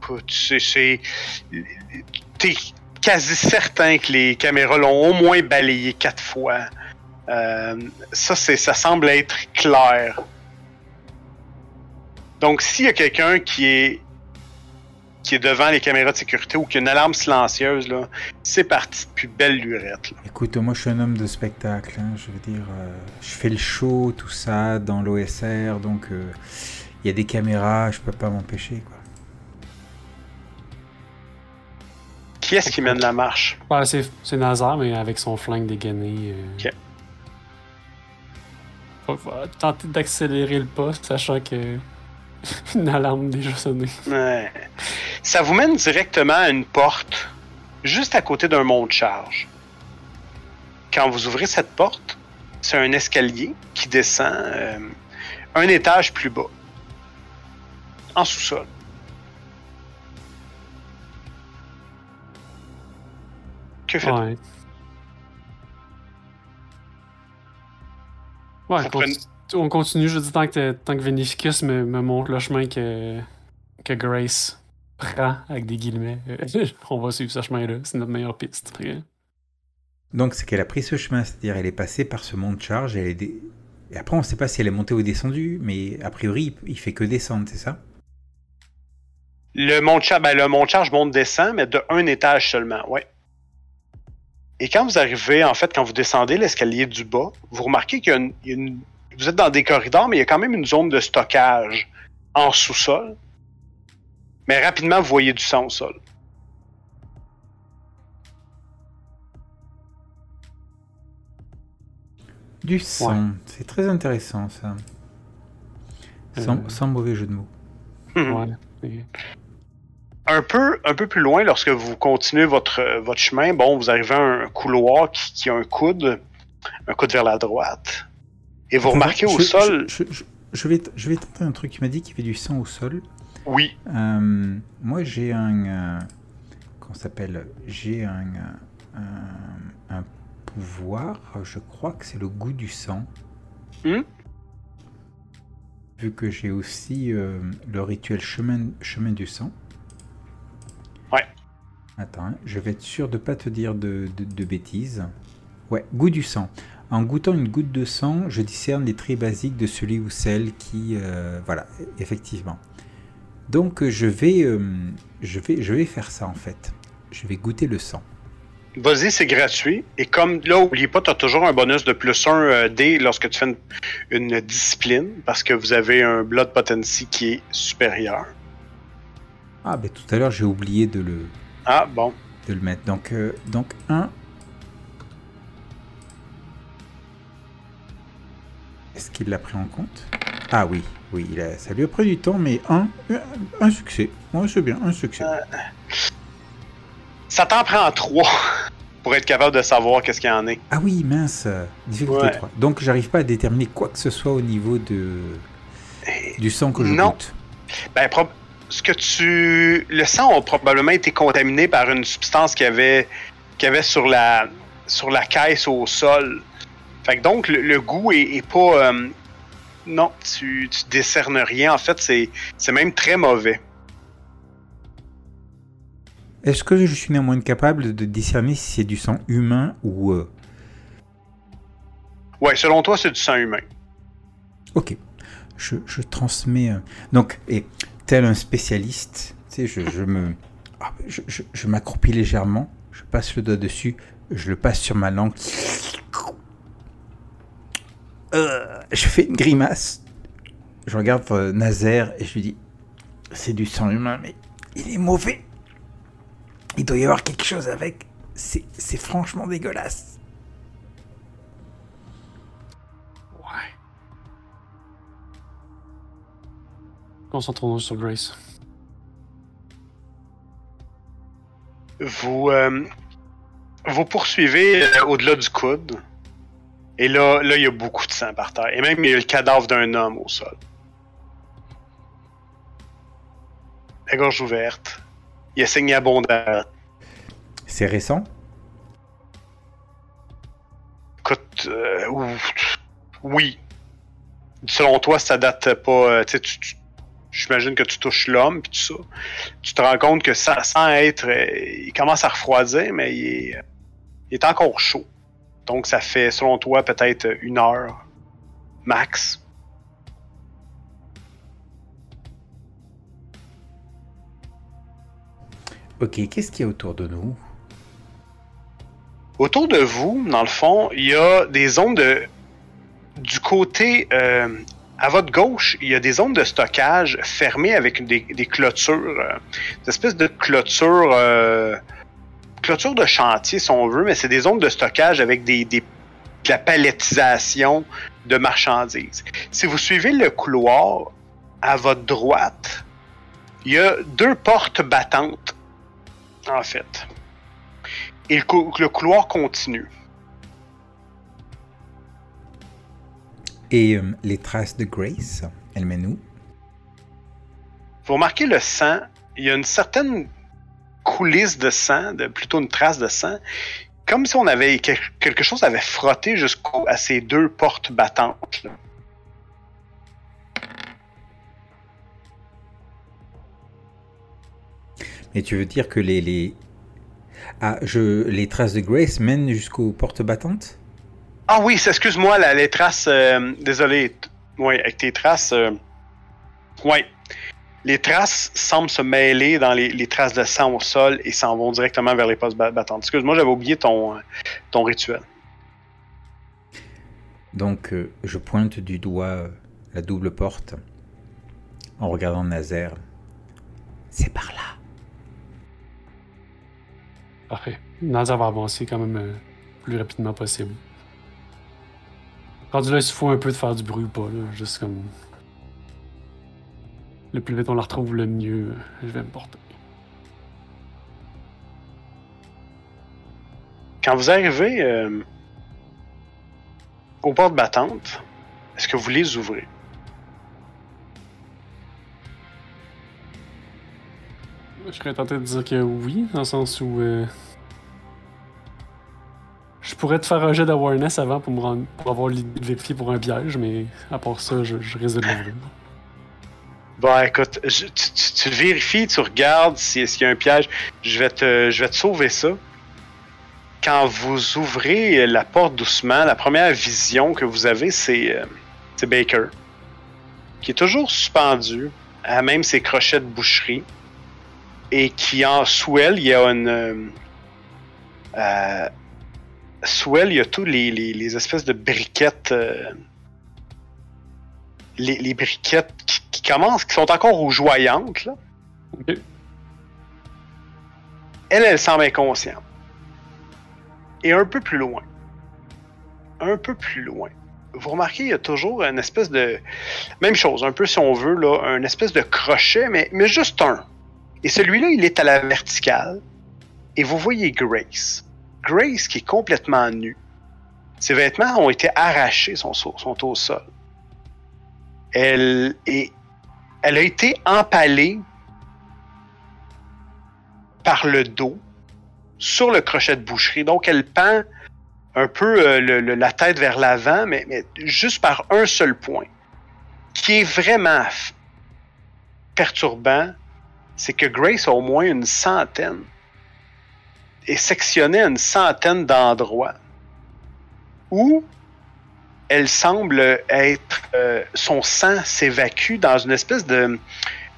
[0.01, 0.59] Écoute, c'est.
[0.59, 0.99] c'est-
[2.37, 2.53] T'es
[3.01, 6.65] quasi certain que les caméras l'ont au moins balayé quatre fois.
[7.29, 7.79] Euh,
[8.11, 10.21] ça, c'est, ça semble être clair.
[12.39, 14.01] Donc, s'il y a quelqu'un qui est
[15.21, 18.07] qui est devant les caméras de sécurité ou qui a une alarme silencieuse, là,
[18.41, 20.11] c'est parti depuis belle lurette.
[20.11, 20.17] là.
[20.25, 21.99] Écoute, moi je suis un homme de spectacle.
[21.99, 22.89] hein, je veux dire, euh,
[23.21, 26.31] je fais le show, tout ça, dans l'OSR, donc euh,
[27.03, 28.81] il y a des caméras, je peux pas m'empêcher.
[28.87, 28.95] quoi.
[32.41, 33.59] Qui est-ce qui mène la marche?
[33.69, 36.33] Ouais, c'est, c'est Nazar, mais avec son flingue dégainé.
[36.33, 36.71] euh, Ok.
[39.05, 41.77] Faut, faut tenter d'accélérer le pas, sachant que.
[42.75, 43.89] une alarme déjà sonnée.
[44.07, 44.51] Ouais.
[45.23, 47.29] Ça vous mène directement à une porte
[47.83, 49.47] juste à côté d'un mont de charge.
[50.93, 52.17] Quand vous ouvrez cette porte,
[52.61, 54.79] c'est un escalier qui descend euh,
[55.55, 56.49] un étage plus bas,
[58.15, 58.65] en sous-sol.
[63.87, 64.37] Que faites-vous?
[68.69, 69.19] Ouais.
[69.53, 73.19] On continue, je dis, tant que, tant que Venificus me, me montre le chemin que,
[73.83, 74.61] que Grace
[74.97, 76.19] prend, avec des guillemets,
[76.89, 77.77] on va suivre ce chemin-là.
[77.83, 78.73] C'est notre meilleure piste.
[80.13, 82.61] Donc c'est qu'elle a pris ce chemin, c'est-à-dire elle est passée par ce mont de
[82.61, 83.35] charge, elle est dé-
[83.91, 86.77] et après on sait pas si elle est montée ou descendue, mais a priori il
[86.79, 87.79] fait que descendre, c'est ça?
[89.53, 92.49] Le mont de charge, ben, le mont de charge monte descend, mais de un étage
[92.51, 93.05] seulement, ouais.
[94.59, 98.11] Et quand vous arrivez, en fait, quand vous descendez l'escalier du bas, vous remarquez qu'il
[98.11, 98.79] y a une, il y a une-
[99.19, 101.89] Vous êtes dans des corridors, mais il y a quand même une zone de stockage
[102.33, 103.17] en sous-sol.
[104.47, 105.99] Mais rapidement, vous voyez du sang au sol.
[112.63, 114.75] Du sang, c'est très intéressant ça.
[116.37, 116.69] Sans, Euh.
[116.69, 117.47] sans mauvais jeu de mots.
[118.15, 118.47] Ouais.
[118.83, 119.03] Et-
[120.27, 124.13] Un peu, un peu plus loin, lorsque vous continuez votre, votre chemin, bon, vous arrivez
[124.13, 126.21] à un couloir qui, qui a un coude,
[126.87, 128.05] un coude vers la droite.
[128.71, 129.87] Et vous remarquez Je- au je- sol,
[130.51, 131.75] Je, vais, je vais tenter un truc.
[131.75, 133.01] Il m'a dit qu'il fait du sang au sol.
[133.45, 135.65] oui, Euh, moi, j'ai un.
[135.65, 135.99] euh,
[136.79, 137.45] Qu'on s'appelle?
[137.67, 138.25] J'ai un.
[138.95, 138.99] euh,
[139.91, 140.03] un, un
[140.45, 141.19] pouvoir.
[141.43, 143.05] Je crois que c'est le goût du sang.
[143.85, 144.01] Hmm?
[145.99, 147.39] Vu que j'ai aussi euh,
[147.71, 149.51] le rituel chemin, chemin du sang.
[151.11, 151.25] Ouais.
[151.97, 155.03] Attends, hein, je vais être sûr de pas te dire de, de- de bêtises.
[155.69, 156.49] Ouais, goût du sang.
[156.91, 160.53] En goûtant une goutte de sang, je discerne les traits basiques de celui ou celle
[160.55, 160.97] qui...
[160.99, 161.67] euh, voilà,
[161.99, 162.57] effectivement.
[163.49, 164.59] Donc je vais, euh,
[165.21, 166.73] je, vais, je vais faire ça en fait.
[167.11, 168.01] Je vais goûter le sang.
[168.77, 169.83] Vas-y, c'est gratuit.
[169.97, 173.29] Et comme là, oubliez pas, tu as toujours un bonus de plus 1 D lorsque
[173.29, 173.55] tu fais une,
[174.11, 178.25] une discipline, parce que vous avez un Blood Potency qui est supérieur.
[179.65, 181.25] Ah, ben tout à l'heure j'ai oublié de le,
[181.65, 182.13] Ah, bon.
[182.47, 182.83] de le mettre.
[182.85, 184.09] Donc, euh, donc 1.
[188.99, 190.05] Est-ce qu'il l'a pris en compte?
[190.51, 190.83] Ah oui,
[191.13, 192.85] oui, il a- ça lui a pris du temps, mais un,
[193.61, 194.09] un succès.
[194.33, 195.23] Ouais, c'est bien, un succès.
[197.29, 198.29] Ça t'en prend 3
[199.01, 200.59] pour être capable de savoir qu'est-ce qu'il y en est.
[200.69, 202.31] Ah oui, mince, euh, difficulté Ouais.
[202.31, 202.49] 3.
[202.57, 205.19] Donc j'arrive pas à déterminer quoi que ce soit au niveau de
[206.39, 207.11] du sang que je Non.
[207.11, 207.33] goûte.
[207.95, 208.09] Ben,
[208.67, 209.85] ce que tu.
[209.89, 213.07] Le sang a probablement été contaminé par une substance qu'il y avait,
[213.57, 214.47] qu'il y avait sur, la,
[214.87, 216.41] sur la caisse au sol.
[217.09, 218.91] Fait que donc, le, le goût est, est pas.
[218.91, 219.09] euh,
[219.87, 221.73] non, tu, tu décernes rien.
[221.73, 222.29] En fait, c'est,
[222.71, 223.59] même très mauvais.
[226.43, 230.11] Est-ce que je suis néanmoins capable de discerner si c'est du sang humain ou...
[230.11, 230.29] euh,
[232.41, 233.59] Ouais, selon toi, c'est du sang humain.
[234.75, 234.95] Ok.
[235.57, 236.69] Je, je transmets...
[236.71, 236.77] euh,
[237.11, 237.65] Donc, et
[238.05, 240.35] tel un spécialiste, tu sais, je, je me...
[240.79, 243.97] ah, Je, je- je m'accroupis légèrement, je passe le doigt dessus,
[244.29, 245.33] je le passe sur ma langue.
[248.33, 250.03] Euh, je fais une grimace.
[250.87, 252.57] Je regarde euh, Nazaire et je lui dis
[253.31, 254.35] C'est du sang humain, mais
[254.75, 255.43] il est mauvais.
[256.77, 258.05] Il doit y avoir quelque chose avec.
[258.35, 260.17] C'est franchement dégueulasse.
[263.37, 263.73] Ouais.
[267.31, 268.37] Concentrons-nous sur Grace.
[271.99, 272.85] Vous, euh,
[273.87, 275.99] vous poursuivez au-delà du coude.
[277.01, 278.67] Et là, là, il y a beaucoup de sang par terre.
[278.73, 280.55] Et même, il y a le cadavre d'un homme au sol.
[284.11, 284.99] La gorge ouverte.
[285.55, 286.63] Il a saigné abondamment.
[287.65, 288.23] C'est récent?
[291.19, 292.35] Écoute, euh,
[293.23, 293.57] oui.
[294.67, 295.91] Selon toi, ça date pas.
[295.91, 296.75] euh, tu- tu-
[297.31, 299.03] J'imagine que tu touches l'homme puis tout ça.
[299.61, 301.45] Tu te rends compte que ça, sans être, euh,
[301.85, 303.61] il commence à refroidir, mais il est, euh,
[304.31, 305.05] il est encore chaud.
[305.69, 308.03] Donc ça fait, selon toi, peut-être une heure
[308.85, 309.39] max.
[316.01, 317.35] Ok, qu'est-ce qu'il y a autour de nous?
[319.37, 322.23] Autour de vous, dans le fond, il y a des zones de.
[323.17, 324.07] Du côté.
[324.11, 324.47] euh,
[325.01, 328.95] à votre gauche, il y a des zones de stockage fermées avec des, des clôtures.
[328.95, 329.37] euh,
[329.83, 331.13] des espèces de clôtures.
[332.61, 335.81] Clôtures de chantier, si on veut, mais c'est des zones de stockage avec des, des-
[335.81, 337.83] de la palettisation
[338.25, 339.23] de marchandises.
[339.51, 341.11] Si vous suivez le couloir
[341.61, 342.85] à votre droite,
[343.65, 345.55] il y a deux portes battantes,
[346.49, 347.07] en fait.
[348.29, 349.89] Et le, cou- le couloir continue.
[353.71, 355.43] Et euh, les traces de Grace,
[355.75, 356.19] elles mènent où?
[358.05, 358.99] Vous remarquez le sang,
[359.37, 360.27] il y a une certaine
[361.15, 363.37] coulisse de sang, de, plutôt une trace de sang,
[364.07, 368.61] comme si on avait quel- quelque chose avait frotté jusqu'à ces deux portes battantes.
[368.63, 368.71] là.
[375.35, 376.53] Mais tu veux dire que les, les...
[377.61, 378.23] Ah, je...
[378.27, 380.77] les traces de Grace mènent jusqu'aux portes battantes?
[381.47, 383.07] Ah oui, c'est- excuse-moi, là, les traces.
[383.07, 384.15] euh, désolé.
[384.57, 385.51] Oui, avec tes traces.
[385.53, 385.71] euh,
[386.83, 387.05] ouais.
[387.85, 391.55] Les traces semblent se mêler dans les, les traces de sang au sol et s'en
[391.55, 393.03] vont directement vers les postes ba- battantes.
[393.03, 394.19] Excuse-moi, j'avais oublié ton, euh,
[394.71, 395.21] ton rituel.
[397.53, 399.47] Donc, euh, je pointe du doigt euh,
[399.93, 400.75] la double porte
[401.99, 402.93] en regardant Nazaire.
[404.09, 404.77] C'est par là.
[407.47, 407.79] Parfait.
[408.01, 409.33] Nazar va avancer quand même euh,
[409.83, 410.73] plus rapidement possible.
[412.71, 414.51] Rendu là, il se faut un peu de faire du bruit ou pas, là.
[414.53, 415.01] Juste comme.
[417.33, 418.73] Le plus vite on la retrouve, le mieux
[419.03, 419.59] je vais me porter.
[424.03, 425.19] Quand vous arrivez euh,
[427.21, 428.23] aux portes battantes,
[428.77, 429.67] est-ce que vous les ouvrez?
[434.87, 436.99] Je serais tenté de dire que oui, dans le sens où.
[436.99, 437.25] euh,
[439.99, 442.95] pourrais te faire un jet d'awareness avant pour, me rendre, pour avoir l'idée de vérifier
[442.95, 445.53] pour un piège, mais à part ça, je, je risque de l'ouvrir.
[446.99, 447.89] Bon, écoute, tu,
[448.35, 450.67] tu- vérifies, tu regardes si est-ce qu'il y a un piège.
[451.01, 452.49] Je vais te, je vais te sauver ça.
[453.81, 458.45] Quand vous ouvrez la porte doucement, la première vision que vous avez, c'est euh,
[459.07, 459.45] Baker,
[460.61, 461.89] qui est toujours suspendu
[462.25, 463.83] à même ses crochets de boucherie,
[464.91, 466.95] et qui en sous elle, il y a une euh,
[468.37, 468.89] euh,
[469.85, 472.53] sous elle, il y a tous les, les, les espèces de briquettes.
[474.99, 478.33] Les, les briquettes qui, qui commencent, qui sont encore rougeoyantes, là.
[481.49, 482.63] Elle, elle semble inconsciente.
[484.23, 485.01] Et un peu plus loin,
[486.39, 487.29] un peu plus loin,
[487.73, 489.59] vous remarquez, il y a toujours une espèce de.
[490.21, 493.61] Même chose, un peu si on veut, là, un espèce de crochet, mais, mais juste
[493.61, 493.85] un.
[494.43, 496.21] Et celui-là, il est à la verticale.
[496.97, 498.25] Et vous voyez Grace.
[498.63, 500.17] Grace qui est complètement nue.
[500.99, 503.63] Ses vêtements ont été arrachés, sont, sont au sol.
[505.13, 506.11] Elle, est,
[506.81, 508.19] elle a été empalée
[510.83, 511.57] par le dos
[512.37, 513.63] sur le crochet de boucherie.
[513.63, 514.43] Donc, elle pend
[515.15, 517.45] un peu euh, la tête vers l'avant, mais,
[517.77, 519.25] juste par un seul point.
[520.13, 521.05] Qui est vraiment
[522.55, 523.33] perturbant,
[523.95, 526.03] c'est que Grace a au moins une centaine
[527.49, 529.75] est sectionnée à une centaine d'endroits
[531.11, 531.43] où
[532.49, 534.01] elle semble être.
[534.15, 536.99] euh, son sang s'évacue dans une espèce de,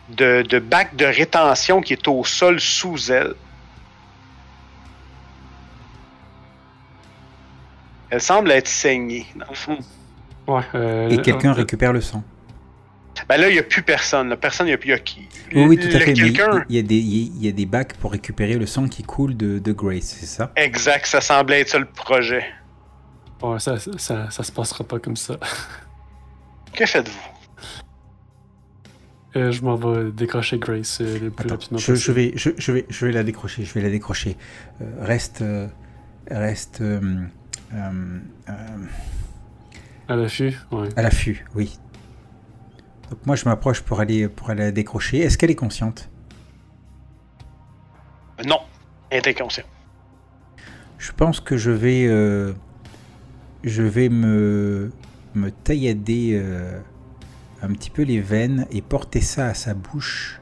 [0.09, 3.33] de, de bac de rétention qui est au sol sous elle.
[8.09, 9.77] Elle semble être saignée, dans le fond.
[10.47, 10.61] Ouais.
[10.75, 12.23] euh, Et quelqu'un euh, récupère le sang.
[13.29, 14.29] Ben là, il n'y a plus personne.
[14.29, 14.35] là.
[14.37, 14.89] Personne, il n'y a plus.
[14.89, 16.13] il y a qui- Oui, oui, tout à le fait.
[16.13, 16.29] Mais
[16.69, 19.37] il y, a des- il y a des bacs pour récupérer le sang qui coule
[19.37, 20.51] de, de Grace, c'est ça?
[20.55, 22.43] Exact, ça semblait être ça le projet.
[23.41, 25.37] Ouais, ça, ça, ça, ça se passera pas comme ça.
[26.73, 27.19] Que faites-vous?
[29.35, 32.71] Euh, je m'en vais décrocher Grace euh, le plus Attends, rapidement je, vais, je, je
[32.71, 33.63] vais, je vais la décrocher.
[33.65, 34.37] Je vais la décrocher.
[34.81, 35.67] Euh, reste, euh,
[36.29, 37.01] reste euh,
[37.73, 38.19] euh,
[38.49, 38.53] euh,
[40.07, 40.87] À l'affût, ouais.
[40.97, 41.45] à l'affût.
[41.55, 41.77] Oui.
[43.09, 45.19] Donc moi, je m'approche pour aller, pour aller la décrocher.
[45.19, 46.09] Est-ce qu'elle est consciente?
[48.45, 48.59] Non,
[49.09, 49.67] elle est inconsciente.
[50.97, 52.53] Je pense que je vais, euh,
[53.63, 54.91] je vais me,
[55.35, 56.79] me taillader euh,
[57.61, 60.39] un petit peu les veines et porter ça à sa bouche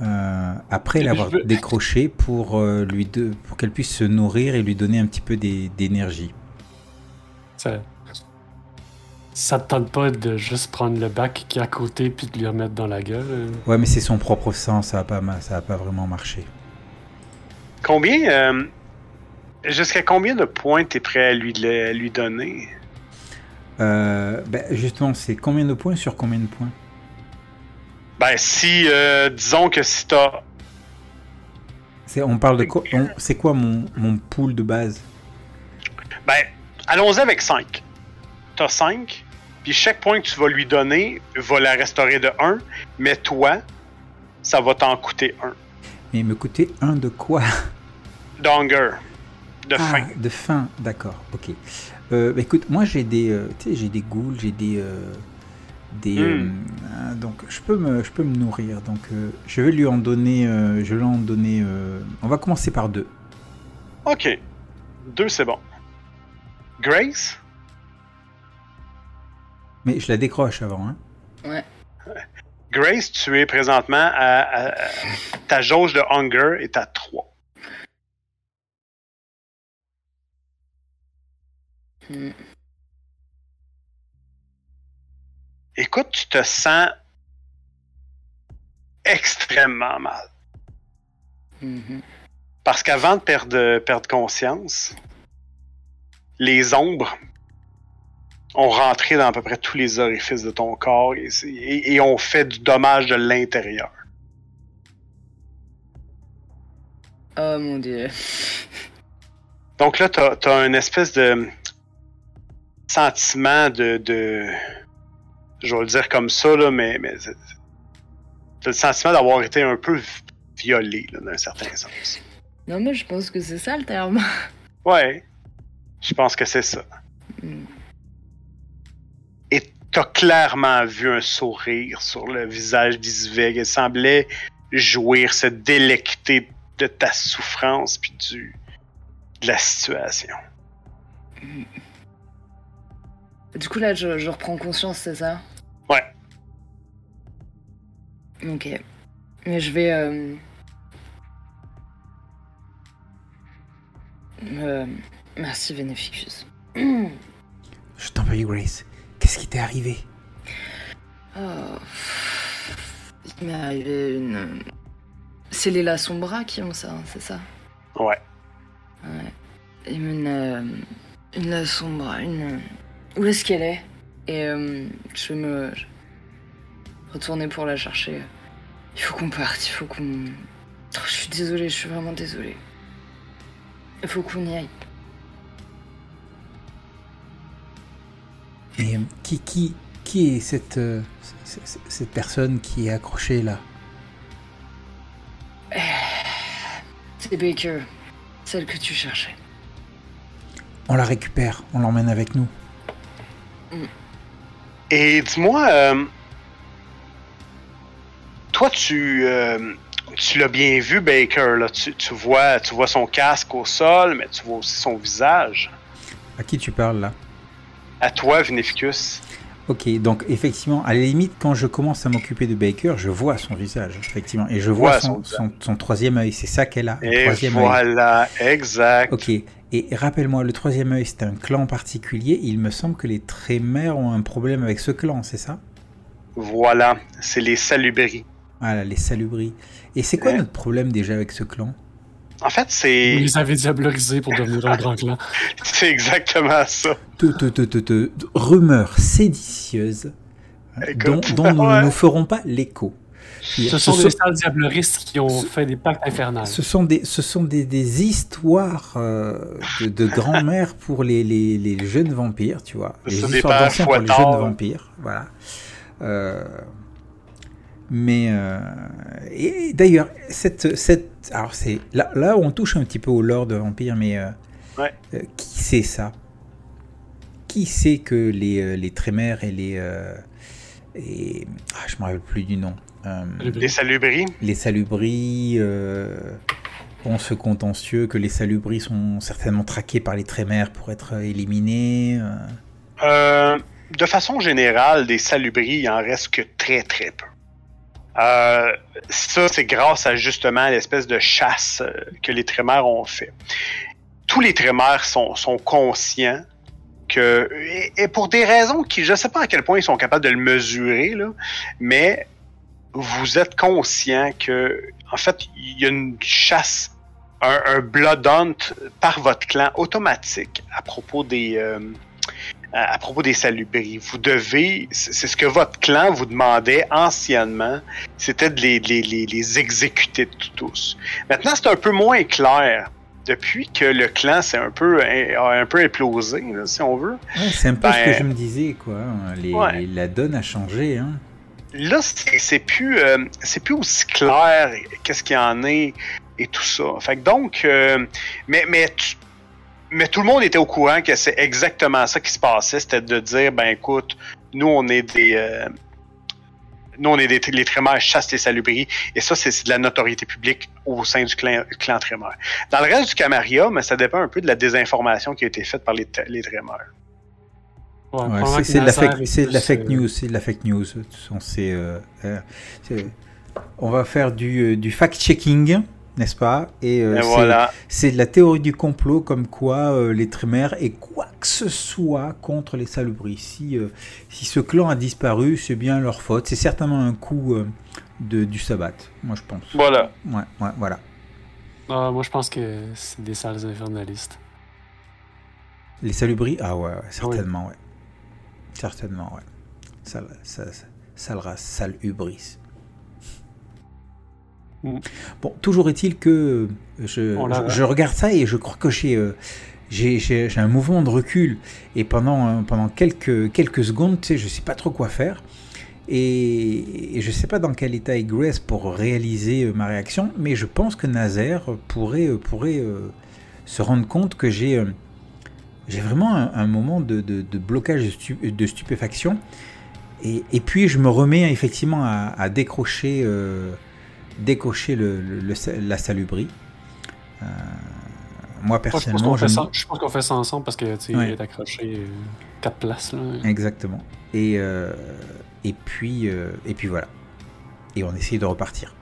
[0.00, 4.62] euh, après l'avoir veux- décroché pour euh, lui de- pour qu'elle puisse se nourrir et
[4.62, 6.32] lui donner un petit peu d'énergie.
[7.56, 7.82] Ça,
[9.34, 12.38] ça te tente pas de juste prendre le bac qui est à côté puis de
[12.38, 13.50] lui remettre dans la gueule.
[13.66, 16.44] Ouais, mais c'est son propre sang, ça va pas, ça pas vraiment marcher.
[17.84, 18.66] Combien.
[19.68, 22.68] Jusqu'à combien de points t'es prêt à lui, à lui donner?
[23.80, 26.70] Euh, ben, justement, c'est combien de points sur combien de points?
[28.18, 28.86] Ben, si.
[28.88, 30.40] euh, disons que si t'as.
[32.06, 32.82] C'est, on parle de quoi?
[32.92, 35.00] On- C'est quoi mon, mon pool de base?
[36.26, 36.44] Ben,
[36.86, 37.82] allons-y avec 5.
[38.56, 39.24] T'as 5,
[39.62, 42.58] puis chaque point que tu vas lui donner va la restaurer de 1,
[42.98, 43.58] mais toi,
[44.42, 45.52] ça va t'en coûter 1.
[46.12, 47.42] Mais me coûter un de quoi?
[48.40, 48.92] D'hunger.
[49.68, 50.06] De Ah, faim.
[50.16, 51.50] de faim, d'accord, ok.
[52.12, 55.12] Euh, bah, écoute, moi j'ai des, euh, tu sais, j'ai des ghouls, j'ai des, euh,
[56.00, 56.52] des, Hmm.
[56.84, 58.80] euh, donc je peux me, je peux me nourrir.
[58.82, 61.62] Donc euh, je vais lui en donner, euh, je vais lui en donner.
[61.62, 63.06] euh, on va commencer par deux.
[64.06, 64.38] Ok.
[65.16, 65.58] 2, c'est bon.
[66.80, 67.38] Grace?
[69.84, 70.88] Mais je la décroche avant.
[70.88, 70.96] Hein.
[71.44, 71.64] Ouais.
[72.72, 74.88] Grace, tu es présentement à, à- à-
[75.46, 77.34] ta jauge de hunger est à 3.
[82.10, 82.30] Hmm.
[85.76, 86.88] Écoute, tu te sens
[89.04, 90.28] extrêmement mal.
[91.62, 92.02] Mhm.
[92.64, 94.94] Parce qu'avant de perdre, perdre conscience,
[96.38, 97.16] les ombres
[98.54, 101.92] ont rentré dans à peu près tous les orifices de ton corps et, c'est- et-
[101.94, 103.92] et ont fait du dommage de l'intérieur.
[107.36, 108.08] Oh mon dieu.
[109.78, 111.48] Donc là, t'as as un espèce de
[112.88, 114.48] sentiment de, de-
[115.62, 117.30] Je vais le dire comme ça, là, mais, mais t'as
[118.70, 120.00] le sentiment d'avoir été un peu
[120.56, 122.20] violé, là, d'un certain sens.
[122.66, 124.20] Non mais je pense que c'est ça le terme.
[124.84, 125.22] Ouais,
[126.00, 126.82] je pense que c'est ça.
[127.42, 127.64] Hmm.
[129.50, 129.62] Et
[129.92, 133.58] t'as clairement vu un sourire sur le visage d'Isveg.
[133.58, 134.26] Elle semblait
[134.72, 138.54] jouir, se délecter de ta souffrance puis du,
[139.42, 140.34] de la situation.
[143.58, 145.40] Du coup, là, je, je reprends conscience, c'est ça?
[145.90, 146.04] Ouais.
[148.46, 148.68] Ok.
[149.46, 149.90] Mais je vais.
[149.92, 150.34] Euh...
[154.44, 154.86] euh,
[155.36, 156.46] Merci, Vénéficus.
[156.76, 158.84] Je t'en prie, Grace.
[159.18, 159.96] Qu'est-ce qui t'est arrivé?
[161.36, 161.78] Oh.
[163.40, 164.62] Il m'est arrivé une.
[165.50, 167.40] C'est les Sombra qui ont ça, c'est ça?
[167.98, 168.20] Ouais.
[169.04, 169.92] Ouais.
[169.92, 170.26] Une.
[170.26, 170.62] euh,
[171.36, 172.60] Une La Sombra, une.
[173.18, 173.82] Où est-ce qu'elle est
[174.28, 175.72] Et euh, je vais me.
[177.12, 178.22] retourner pour la chercher.
[178.94, 180.26] Il faut qu'on parte, il faut qu'on.
[180.96, 182.56] Oh, je suis désolée, je suis vraiment désolée.
[184.02, 184.68] Il faut qu'on y aille.
[188.78, 191.02] Et euh, qui, qui, qui est cette, euh,
[191.44, 193.58] cette personne qui est accrochée là?
[197.18, 197.80] C'est Baker,
[198.44, 199.34] celle que tu cherchais.
[200.88, 202.46] On la récupère, on l'emmène avec nous.
[204.90, 206.04] Et dis-moi, euh,
[208.52, 209.74] toi, tu, euh,
[210.16, 211.56] tu l'as bien vu, Baker.
[211.58, 211.68] Là.
[211.68, 215.70] Tu, tu vois, tu vois son casque au sol, mais tu vois aussi son visage.
[216.38, 217.12] À qui tu parles là?
[218.00, 219.20] À toi, Vinificus.
[219.68, 223.36] Ok, donc effectivement, à la limite, quand je commence à m'occuper de Baker, je vois
[223.36, 226.32] son visage, effectivement, et je vois son, son son, son troisième œil.
[226.32, 227.64] C'est ça qu'elle a, Et troisième œil.
[227.66, 229.12] voilà, exact.
[229.12, 232.40] Ok, et rappelle-moi, le troisième œil, c'est un clan particulier.
[232.42, 235.60] Il me semble que les Trémères ont un problème avec ce clan, c'est ça?
[236.36, 238.24] Voilà, c'est les salubris.
[238.60, 239.52] Voilà, les salubris.
[239.94, 240.38] Et c'est quoi Ouais.
[240.38, 241.74] notre problème déjà avec ce clan?
[242.40, 245.18] En fait, Vous c'est les avez diabolisés pour devenir un grand clan.
[245.62, 246.90] c'est exactement ça.
[248.34, 250.12] rumeurs séditieuses
[251.04, 252.94] dont, dont nous ne nous ferons pas l'écho.
[253.40, 256.46] Ce sont des sales diableristes qui ont fait des pactes infernales.
[256.46, 261.58] Ce sont des, ce sont des, des histoires euh, de, de grand-mère pour les, les,
[261.58, 262.96] les jeunes vampires, tu vois.
[263.06, 265.26] Ce Les histoires d'anciens pour les jeunes vampires, voilà.
[266.02, 266.44] Euh,
[267.90, 268.58] mais euh,
[269.32, 273.22] et d'ailleurs, cette, cette, alors c'est là, là où on touche un petit peu au
[273.22, 274.28] lore de vampire, mais euh,
[274.78, 274.92] Ouais.
[275.14, 276.12] euh, qui sait ça?
[277.48, 280.14] Qui sait que les, euh, les trémères et les euh,
[280.94, 282.74] et ah, je me rappelle plus du nom.
[283.06, 283.24] Euh,
[283.54, 284.24] Les salubris.
[284.42, 286.16] les salubris euh,
[287.04, 292.18] ont ce contentieux que les salubris sont certainement traqués par les trémères pour être éliminés.
[292.20, 292.36] euh.
[293.04, 293.58] Euh,
[293.96, 297.24] de façon générale, des salubris, il en reste que très très peu.
[298.18, 298.72] Euh,
[299.08, 301.92] ça, c'est grâce à justement l'espèce de chasse euh,
[302.22, 303.32] que les trémères ont fait.
[304.26, 305.34] Tous les trémères sont,
[305.64, 306.42] conscients
[307.08, 307.48] que,
[307.96, 310.24] et, pour des raisons qui, je ne sais pas à quel point ils sont capables
[310.24, 311.14] de le mesurer,
[311.80, 312.26] mais
[312.92, 314.82] vous êtes conscient que,
[315.12, 316.90] en fait, il y a une chasse,
[317.40, 321.78] un, un blood hunt par votre clan automatique à propos des, euh,
[322.72, 323.98] à à propos des salubris.
[323.98, 327.80] Vous devez, c'est ce que votre clan vous demandait anciennement,
[328.18, 330.96] c'était de les, les, les, les exécuter tous.
[331.30, 332.90] Maintenant, c'est un peu moins clair.
[333.26, 337.18] Depuis que le clan s'est un peu, a un peu implosé, là, si on veut.
[337.36, 338.96] Ouais, c'est un peu ce Ben, que je me disais, quoi.
[339.36, 339.80] Les- ouais.
[339.80, 340.96] les- la donne a changé.
[340.96, 341.10] Hein.
[341.74, 344.72] Là, c'est c'est plus, euh, c'est plus aussi clair
[345.04, 345.92] qu'est-ce qu'il y en est
[346.38, 346.84] et tout ça.
[347.00, 348.06] Fait que donc, euh,
[348.46, 349.16] mais, mais, tu-
[349.90, 352.80] mais tout le monde était au courant que c'est exactement ça qui se passait.
[352.80, 354.16] C'était de dire, ben écoute,
[354.52, 355.68] nous on est des, euh,
[356.98, 360.26] nous on est des les trémères chassent les salubris et ça c'est de la notoriété
[360.26, 362.36] publique au sein du clan, clan trémère.
[362.70, 365.46] Dans le reste du Camarilla, mais ça dépend un peu de la désinformation qui a
[365.48, 366.92] été faite par les, les trémères.
[368.12, 369.10] Ouais, Ouais, probablement c'est que c'est de, la fake-
[369.48, 370.08] de la euh, news.
[370.08, 370.84] C'est de la fake news.
[371.58, 372.40] Euh, euh,
[373.78, 375.82] on va faire du, du fact-checking,
[376.18, 376.68] n'est-ce pas?
[376.82, 377.70] Et, euh, Et c'est- voilà.
[377.88, 381.68] C'est de la théorie du complot comme quoi euh, les trémères et quoi que ce
[381.68, 383.36] soit contre les salubris.
[383.38, 383.88] Si, euh,
[384.28, 386.46] si ce clan a disparu, c'est bien leur faute.
[386.48, 387.66] C'est certainement un coup euh,
[388.20, 388.92] de, du sabbat,
[389.22, 389.62] moi je pense.
[389.74, 390.10] Voilà.
[390.26, 390.98] Ouais, ouais, voilà.
[391.88, 394.38] ah, moi, je pense que c'est des sales infernalistes.
[396.02, 396.56] Les salubris?
[396.60, 397.74] Ah ouais, ouais, certainement, ouais.
[398.74, 399.42] Certainement, ouais.
[400.04, 400.70] Sale, sale,
[401.16, 402.58] sale race, sale hubris.
[404.84, 404.98] Mm.
[405.42, 406.68] Bon, toujours est-il que
[407.04, 409.34] je, On l'a- je, je regarde ça et je crois que j'ai euh,
[409.90, 411.58] j'ai j'ai- j'ai un mouvement de recul
[411.96, 415.42] et pendant, euh, pendant quelques, quelques secondes, tu sais, je sais pas trop quoi faire
[416.08, 420.30] et, et je sais pas dans quel état est Grace pour réaliser euh, ma réaction,
[420.38, 423.10] mais je pense que Nazaire pourrait, euh, pourrait euh,
[423.66, 424.84] se rendre compte que j'ai euh,
[425.88, 429.38] j'ai vraiment un, un moment de, de- de blocage de, stu- de stupéfaction.
[430.22, 433.72] Et, et puis je me remets effectivement à, à décrocher, euh,
[434.38, 435.54] décocher le, le-
[435.88, 436.48] la salubrie.
[437.42, 437.46] Euh,
[438.62, 442.02] moi personnellement, je pense qu'on fait, ça ensemble parce que tu est accroché
[442.60, 443.12] 4 euh, places.
[443.12, 443.20] Là.
[443.44, 444.02] Exactement.
[444.34, 447.08] Et, et, puis, et puis voilà.
[447.96, 448.94] Et on essaye de repartir.